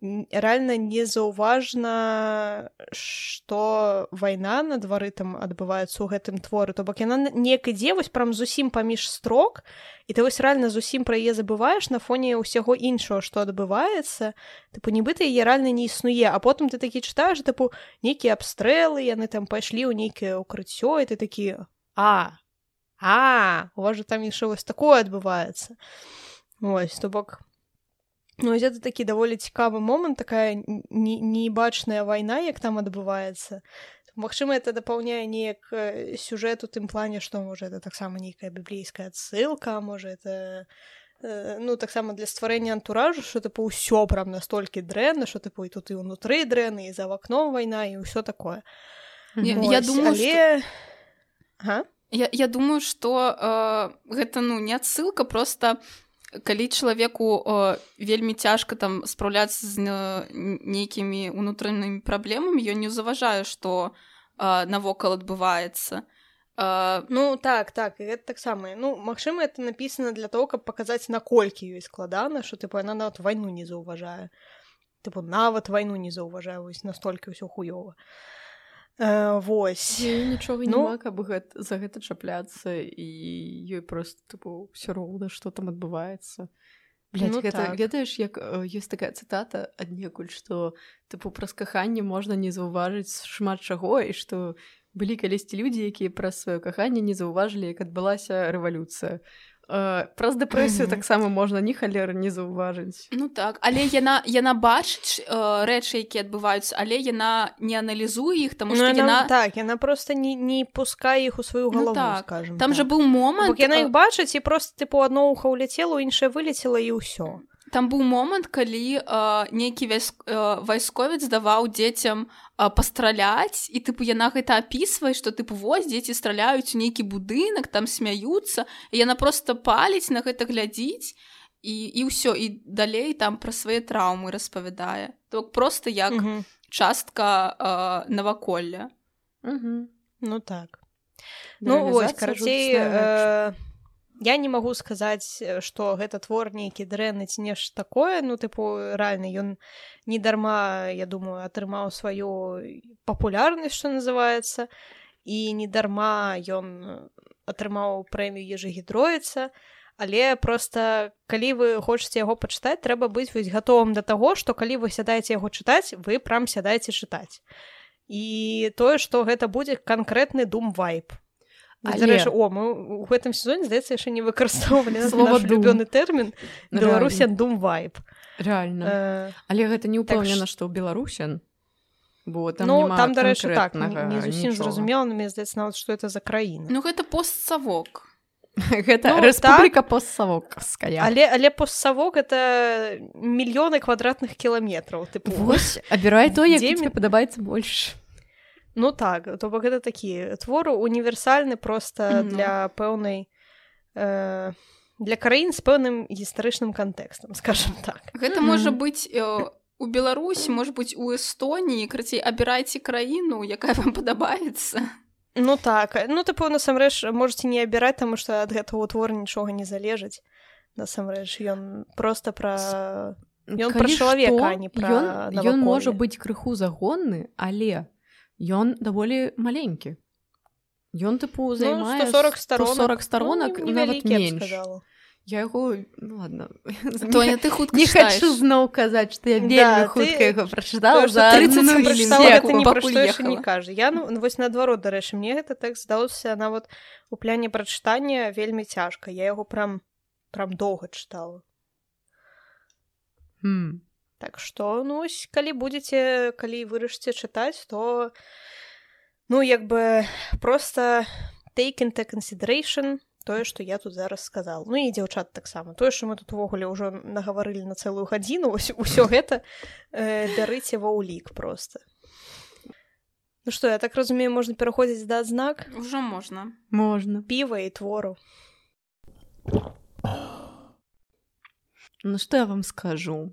[0.00, 7.66] реально незаўважна что вайна на двары там адбываецца ў гэтым творы то бок яна неяк
[7.66, 9.66] ідзе вось прям зусім паміж строк
[10.06, 14.38] і ты вось реально зусім пра яе забываеш на фоне ўсяго іншого што адбываецца.
[14.70, 16.30] Тыпу нібыта яе реально не існуе.
[16.30, 17.74] А потым ты такі чытаеш тыпу
[18.06, 21.66] нейкія абстрэлы яны там пайшлі ў нейкае укрыццё і ты такі
[21.98, 22.38] а
[23.02, 25.74] а у вас же там яшчэ вось такое адбываецца
[26.62, 27.42] ось то бок
[28.38, 30.54] Ну, вось гэта такі даволі цікавы момант такая
[30.90, 33.60] не- небачная вайна як там адбываецца
[34.18, 39.08] Магчыма это дапаўняе неяк э, сюжэт у тым плане што можа это таксама нейкая біблейская
[39.08, 40.66] адсылка можа это
[41.22, 45.68] э, ну таксама для стварэння антуражу що тыпу ўсё прям настолькі дрэнна що тыпу і
[45.68, 48.62] тут і ўнутры дрэнны і за вакном вайна і ўсё такое
[49.36, 49.62] Не, Мгм.
[49.72, 50.62] я думаю, але...
[51.58, 51.84] ага.
[52.10, 55.76] Я, я думаю, што э, гэта ну не адсылка просто
[56.44, 60.28] калі чалавеку э, вельмі цяжка там спраўляцца з э,
[60.60, 63.96] нейкімі унутранымі праблемамі ён не заўважае што
[64.36, 70.46] э, навокал адбываецца э, Ну так так гэта таксама ну магчыма это напісана для того
[70.46, 74.28] каб паказаць наколькі ёй складана што тыпу яна нават вайну не заўважае
[75.02, 78.47] тыпу нават вайну не заўважае вось настолькі ўсё хуёва э,
[78.98, 80.82] вось Ёй нічога Ну.
[80.82, 83.06] няма каб гэт, за гэта чапляцца і
[83.70, 86.48] ёй просто тыпу все роўна што там адбываецца
[87.12, 87.78] Блядь, Ну гэта так.
[87.78, 90.74] ведаеш як э, ёсць такая цытата аднекуль што
[91.08, 94.56] тыпу праз каханне можна не заўважыць шмат чаго і што
[94.92, 99.22] былі калісьці людзі якія праз сваё каханне не заўважылі як адбылася рэвалюцыя
[99.68, 100.90] э, праз дэпрэсію Мгм.
[100.96, 106.24] таксама можна ні халеры не заўважыць ну так але яна яна бачыць э, рэчы якія
[106.24, 110.34] адбываюцца але яна не аналізуе іх таму ну, што яна, яна так яна просто не,
[110.34, 112.76] не пускае іх у сваю Ну галаву так, скажем там так.
[112.76, 116.80] же быў момант Бок яна іх бачыць і просто тыпу одно ухо ўляцела іншае вылецела
[116.80, 120.12] і ўсё там быў момант калі э, нейкі вяс...
[120.26, 122.26] э, вайсковец даваў дзецям
[122.58, 127.66] э, пастраляць і тыпу яна гэта апісвае што тыпу вось дзеці страляюць у нейкі будынак
[127.68, 131.14] там смяюцца яна просто паліць на гэта глядзіць
[131.62, 136.44] і і ўсё і далей там пра свае траўмы распавядае то просто як Мгм.
[136.70, 138.90] частка э, наваколля
[139.42, 139.88] Угу.
[140.20, 140.78] ну так
[141.60, 143.52] Ну вось карацей э,
[144.20, 148.96] я не магу сказаць э, што гэта твор нейкі дрэнны ці нешта такое ну тыпу
[148.98, 149.56] рэальна ён
[150.06, 152.30] не дарма я думаю атрымаў сваю
[153.06, 154.68] папулярнасць што называецца
[155.24, 157.08] і не дарма ён
[157.46, 159.50] атрымаў прэмію ежагідроіца
[159.98, 164.82] але просто калі вы хочаце яго пачытаць трэба быць вось гатовым да таго што калі
[164.82, 167.42] вы сядаеце яго чытаць вы прям сядаеце чытаць
[168.08, 171.14] і тое што гэта будзе канкрэтны дум вайп
[171.84, 172.72] Але- Дарэчы, о мы
[173.02, 176.32] у гэтым сезоне здаецца яшчэ не выкарыстоўвалі Слова любёны тэрмін
[176.72, 177.98] беларусян дум вайп
[178.38, 178.84] Реально.
[178.86, 181.40] Э, Але гэта не так ўпэўнена, ш- што ў беларусен
[182.26, 186.08] бо там ну там дарэчы так не, зусім зразумела но мне здаецца нават што это
[186.12, 188.04] за краіна Ну гэта постсавок
[188.58, 196.44] гэта Ну, рэспубліка постсавокская але але постсавок это мільёны квадратных кіламетраў тыпу Вось абірай то
[196.44, 197.94] як Дзе тебе мне- падабаецца больш
[198.78, 202.30] Ну так то бок гэта такі творы універсальны просто Ну.
[202.30, 203.26] для пэўнай
[203.98, 204.52] э,
[204.98, 208.14] для краін з пэўным гістарычным кантэкстам скажем так.
[208.14, 208.46] Гэта Мгм.
[208.46, 214.80] можа быць э, у Беларусі можа быць у Эстоніі крацей абірайце краіну якая вам падабаецца
[215.38, 215.94] Ну так.
[216.08, 220.22] Ну тыпу насамрэч можете не абіраць таму што ад гэтага твора нічога не залежыць
[220.78, 223.14] насамрэч ён просто пра
[223.48, 224.88] Ён пра чалавека, што, а не пра
[225.32, 227.86] ён, ён можа быць крыху загонны але
[228.40, 229.96] ён даволі маленькі
[230.96, 232.74] Ён тыпу займае ну, 140 сторонок.
[232.74, 234.42] 140 сторонок ну, і нават я менш
[235.28, 236.48] я яго ну, ладно.
[237.12, 238.14] Тоня ты хутка не чытаеш.
[238.16, 241.86] хочу зноў казаць што я Да, вельмі ты- хутка яго прачытала за 30 одну секунд
[241.86, 242.32] прачытала, секунду.
[242.32, 245.36] гэта ні пра пакуль што яшчэ не кажа я ну ну, вось наадварот дарэчы мне
[245.36, 246.70] гэты тэкст здаўся нават
[247.10, 249.82] у пляне прачытання вельмі цяжка я яго прям
[250.32, 251.42] прям доўга чытала
[253.44, 253.82] М.
[254.18, 258.10] Так што ну ось калі будзеце калі вырашыце чытаць то
[259.28, 260.04] ну як бы
[260.40, 261.06] просто
[261.54, 262.98] take into consideration
[263.28, 266.66] тое што я тут зараз сказал Ну і дзяўчат таксама тое што мы тут увогуле
[266.66, 269.44] ўжо нагаварылі на цэлую гадзіну усё гэта
[269.92, 271.78] э, бярыце ва ўлік просто.
[273.44, 276.52] Ну што я так разумею можна пераходзіць да адзнак Ужо можна.
[276.70, 277.22] Можна.
[277.22, 278.16] Піва і твору.
[282.04, 283.32] Ну што я вам скажу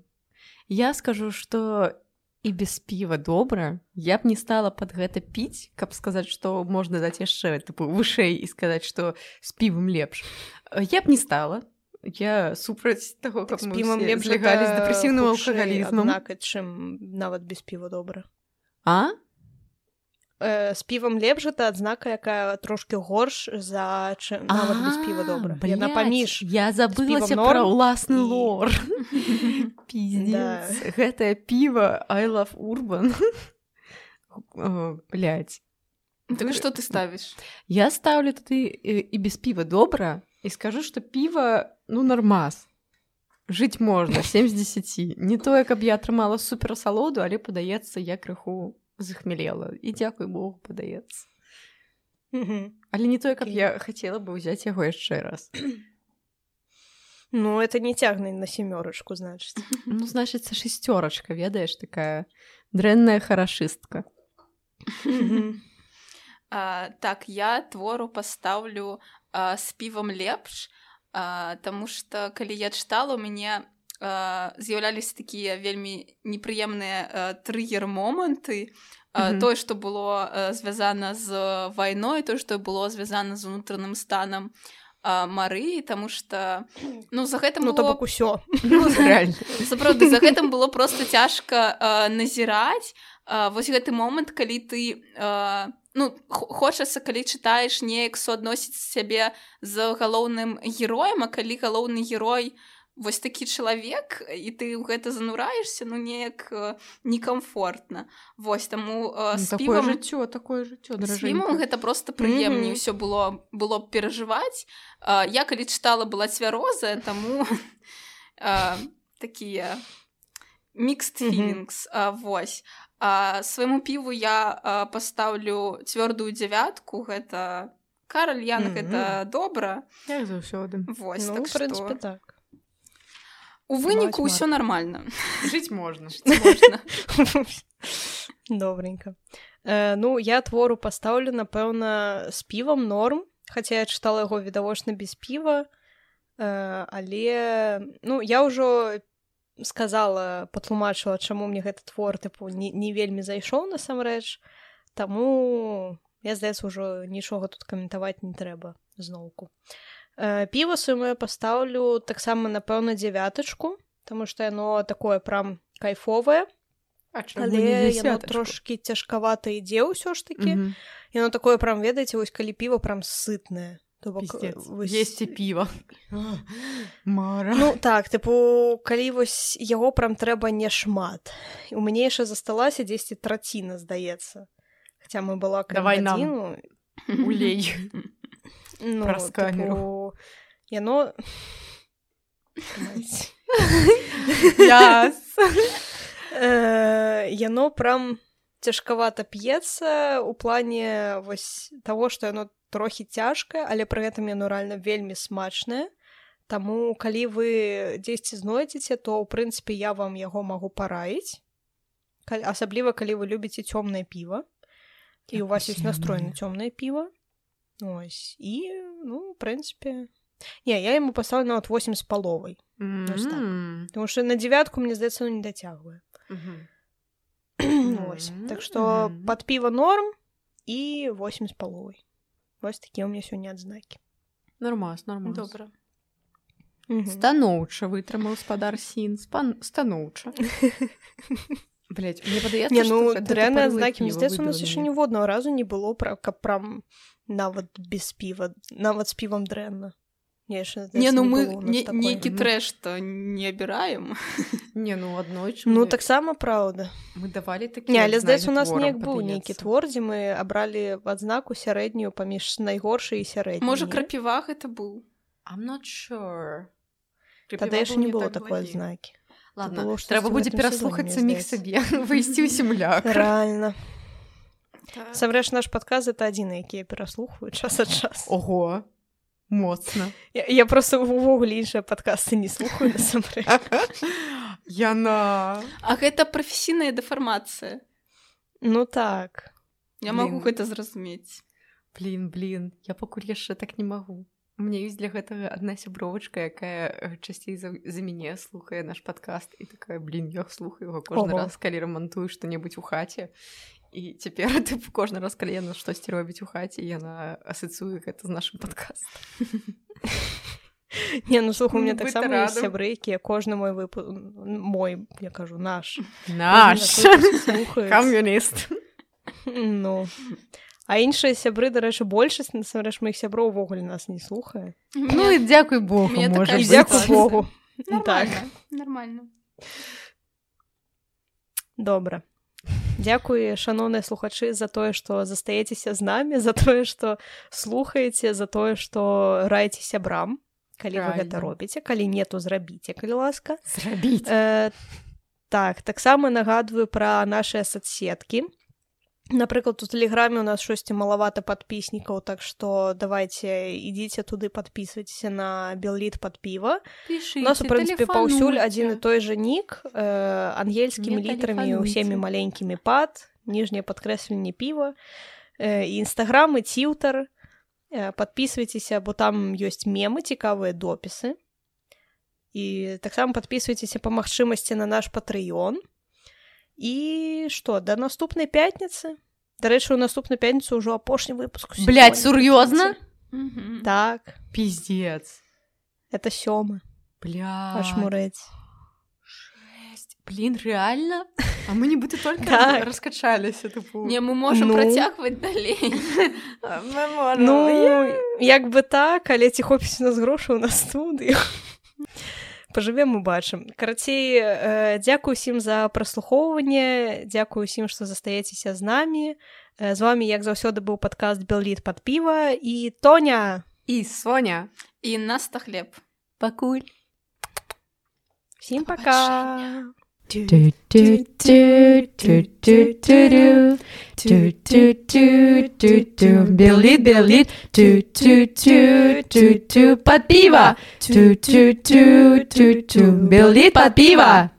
[0.68, 1.92] я скажу что
[2.42, 7.00] і без піва добра я б не стала под гэта піць каб сказаць што можна
[7.00, 10.22] даць яшчэ тыпу вышэй і сказаць што з півам лепш
[10.70, 11.62] Э, я б не стала.
[12.02, 17.88] Я супраць таго так, как півам лепш злегалі з дэпрэсіўным алкагалізмам чым нават без піва
[17.88, 18.24] добра.
[18.84, 19.10] А
[20.40, 25.56] э, з півам лепш гэта адзнака якая трошки горш за чым нават без піва добра.
[25.64, 28.68] яна паміж я забылася пра ўласны і- лор.
[29.88, 33.14] Пиздец гэтае піва I love урбан
[35.12, 35.62] блять
[36.26, 37.36] Так што ты ставіш
[37.68, 42.66] я ставлю туды і, без піва добра і скажу што піва ну нормас.
[43.48, 48.74] Жыць можна 7 з 10 не тое каб я атрымала суперасалоду але падаецца я крыху
[48.98, 49.72] захмелела.
[49.82, 51.26] І дзякуй богу падаецца
[52.90, 53.56] але не тое каб Окей.
[53.56, 55.50] я хацела бы ўзяць яго яшчэ раз.
[57.32, 62.26] Ну это не цягнай на семёрачку значыць ну значыцца шестерочка ведаеш такая
[62.72, 64.04] дрэнная харашыстка
[66.50, 70.70] а, так я твору пастаўлю а, з півам лепш
[71.12, 73.66] а, Таму што калі я чытала у мяне а,
[74.00, 78.72] з'яўляліся такія вельмі непрыемныя трыгер моманты
[79.16, 79.40] Мгм.
[79.40, 84.52] тое што было звязана з вайной тое што было звязана з унутраным станам
[85.06, 86.66] Марыі Таму што
[87.14, 88.42] ну за гэтым ну то было бок усё
[89.70, 92.94] сапраўды за гэтым было просто цяжка э, назіраць
[93.26, 99.30] э, вось гэты момант калі ты э, ну хочацца калі чытаеш неяк суадносіць сябе
[99.62, 102.58] з галоўным героем а калі галоўны герой
[102.96, 106.74] вось такі чалавек і ты ў гэта занураешься ну неяк э,
[107.04, 112.72] некамфортна вось таму э, Ну, такое півам жыццё такое жыццё з фільмам гэта просто прыемней
[112.72, 112.78] Мгм.
[112.80, 114.66] ўсё было было б перажываць.
[115.00, 117.44] А, я калі чытала была цвярозая таму
[118.40, 118.78] а,
[119.20, 119.76] такія
[120.74, 121.30] mixed Мгм.
[121.32, 122.64] feelings а, вось.
[122.98, 127.70] А, свайму піву я а, пастаўлю цвёрдую дзявятку гэта
[128.08, 128.74] Караль Ян Мгм.
[128.74, 129.82] гэта добра.
[130.08, 130.84] Як заўсёды.
[130.86, 131.94] Вось ну так што.
[131.94, 132.25] так
[133.68, 135.04] у выніку ўсё нармальна
[135.50, 136.80] жыць можна можна
[138.48, 139.14] добренько.
[139.64, 145.14] Э, ну я твору пастаўлю напэўна з півам норм хаця я чытала яго відавочна без
[145.14, 145.66] піва
[146.38, 149.00] э, але ну я ўжо
[149.62, 154.38] сказала патлумачыла чаму мне гэты твор тыпу не, не вельмі зайшоў насамрэч
[154.94, 159.46] таму я здаецца ўжо нічога тут каментаваць не трэба зноўку.
[159.46, 159.50] э,
[160.52, 166.46] піва сваё пастаўлю таксама напэўна дзявятачку тому што яно такое прям кайфовае
[167.36, 170.72] але яно трошки цяжкавата ідзе ўсё ж таки
[171.12, 175.66] яно такое прям ведаеце вось калі піва прям сытнае бок, э, вось- есці піва
[177.04, 177.54] мара.
[177.56, 181.32] Ну так тыпу калі вось яго прям трэба не шмат.
[181.72, 184.46] У мяне яшчэ засталася дзесьці траціна здаецца
[185.02, 186.20] Хаця мы была Давай нам.
[186.20, 186.56] гадзіну,
[187.26, 187.74] улей
[188.80, 189.74] ну, праз камеру.
[189.74, 190.14] тыпу,
[190.70, 191.12] яно
[196.36, 198.18] Яно прям
[198.60, 204.76] цяжкавата п'ецца у плане вось таго, што яно трохі цяжкае, але пры гэтым яно рэальна
[204.76, 205.88] вельмі смачнае.
[206.46, 207.48] Таму калі вы
[207.98, 211.42] дзесьці знойдзеце, то ў прынцыпе я вам яго магу параіць.
[212.26, 214.42] Асабліва калі вы любіце цёмнае піва
[215.30, 217.10] і у вас ёсць настрой на цёмнае піва.
[217.82, 218.72] Ось і
[219.04, 220.08] ну в прынцыпе
[220.66, 223.40] не я яму пастаўлю нават 8 з паловай Вось так.
[223.40, 223.88] М.
[223.92, 226.56] Таму што на дзявятку мне здаецца ну, не дацягвае Мгм.
[228.12, 228.30] Ось.
[228.30, 228.48] Мгм.
[228.48, 229.24] Так што Мгм.
[229.26, 230.12] пад піва норм
[230.66, 232.04] і 8 з паловай
[232.62, 234.00] Вось такія ў меня сёння адзнакі
[234.60, 235.36] Нормас, нормас.
[235.36, 235.68] Добра.
[236.88, 239.56] Станоўча вытрымаў спадар сін спан...
[239.60, 240.32] станоўча
[241.90, 244.56] Блять, мне падаецца Не што ну гэта дрэнныя тупорылае адзнакі мне піва здаецца у нас
[244.56, 244.88] выбіла яшчэ мяне.
[244.90, 246.82] ніводнага разу не было пра каб прям
[247.28, 249.92] нават без піва нават з півам дрэнна
[250.48, 252.38] Не, яшчэ, Не, здаецца, ну было мы не, нейкі Мгм.
[252.38, 254.14] трэш-то не абіраем.
[254.78, 256.86] Не ну аднойчы Ну мы- таксама праўда
[257.18, 261.02] мы давалі такі Не але здаецца у нас неяк быў нейкі твор дзе мы абралі
[261.02, 263.92] адзнаку сярэднюю паміж найгоршай і сярэдняй Можа не?
[263.92, 265.02] крапіва гэта быў.
[265.50, 266.70] I'm not sure.
[267.50, 268.70] Тады яшчэ не было так такой благі.
[268.70, 269.12] адзнакі
[269.56, 273.74] Ладно, было трэба будзе мне саміх сабе выйсці ў сімляк рэальна
[274.94, 275.14] Так.
[275.14, 278.84] сабрэш наш падказ это адзіны які я пераслухаю час ад час Ого
[279.50, 282.92] моцна я, я просто увогуле іншыя падкасты не слухаю
[284.66, 287.80] Яна А гэта прафесійная дэфармацыя.
[288.60, 289.52] ну так
[290.02, 290.44] Я магу Блін.
[290.44, 291.42] гэта зразумець.
[291.98, 294.26] блин блин я пакуль яшчэ так не магу
[294.58, 299.02] У меня ёсць для гэтага адна сябровачка якая э, часцей за, за мяне слухае наш
[299.04, 301.38] падкаст і такая блин я слухаю его кожны Ого.
[301.44, 303.28] раз калі рамантую што-небудзь у хаце
[303.96, 308.32] і цяпер ты кожны раз калі яна штосьці робіць у хаце яна асацыюе гэта з
[308.36, 309.08] нашим падкастом
[311.32, 314.04] не ну слухай у меня Будь таксама сябры якія кожны мой выпу
[314.44, 315.98] мой я кажу наш.
[316.28, 317.00] Наш.
[317.74, 318.68] Кам'юніст
[319.46, 320.06] ну.
[320.86, 325.80] А іншыя сябры дарэчы большасць насамрэч маіх сяброў увогуле нас не слухае Ну і дзякуй
[325.80, 327.06] Богу Мне дзякуй.
[327.08, 327.48] Богу.
[328.04, 328.28] Так.
[328.70, 328.70] Нормально.
[328.70, 329.22] Нормально.
[331.76, 332.22] добра
[332.98, 337.16] Дзякуй шаноўныя слухачы за тое што застаецеся з намі за тое што
[337.50, 340.40] слухаеце за тое што раеце сябрам
[340.80, 343.56] калі вы гэта робіце калі не то зрабіце калі ласка.
[343.64, 344.70] Зрабіць Э,
[345.48, 348.44] так таксама нагадваю пра нашыя соцсеткі
[349.30, 355.74] напрыклад у тэлеграме у нас штосьці малавата падпіснікаў так што давайте ідзіце туды подписывайтеся на
[355.74, 356.78] белліт под піва
[357.10, 362.78] у нас у прынцыпе паўсюль адзін і той же нік э, ангельскімі літрамі усімі маленькімі
[362.78, 364.94] пад ніжняе падкрэсленне піва
[365.58, 367.26] э, інстаграм і ціўтар
[367.90, 371.34] э, подписывайтеся бо там ёсць мемы цікавыя допісы
[372.54, 375.82] і таксама подписывайтеся па магчымасці на наш патрыён
[376.76, 379.16] і што да наступнай пятніцы
[379.62, 382.94] дарэчы у наступную пятніцу ўжо апошні выпуск Блядь, сур'ёзна
[383.84, 384.36] так.
[384.52, 385.40] Пиздец.
[386.12, 386.80] Это сёмы
[387.20, 388.40] бля ашмурэць
[390.26, 391.24] блин реально?
[391.68, 392.84] А мы нібыта только Так.
[392.84, 394.74] раскачаліся тупу Не, мы можам Ну.
[394.74, 395.78] працягваць далей.
[397.38, 401.36] ну як бы так але ці хопіць у нас грошаў на студыю
[402.76, 409.26] пажывем убачым карацей э, дзякую усім за праслухоўванне дзякую усім што застаецеся з намі.
[409.80, 413.64] Э, з вами як заўсёды быў падкаст белліт под піва і тоня!
[413.86, 414.68] І Соня!
[415.00, 415.94] І наста хлеб.
[416.38, 416.84] пакуль.
[418.60, 419.92] Всім пока
[420.28, 423.78] do do do do do do do
[424.16, 430.76] do do do do do Billy Billy do do do do do Pat Biva
[431.08, 434.50] do do do do do Billy Pat Biva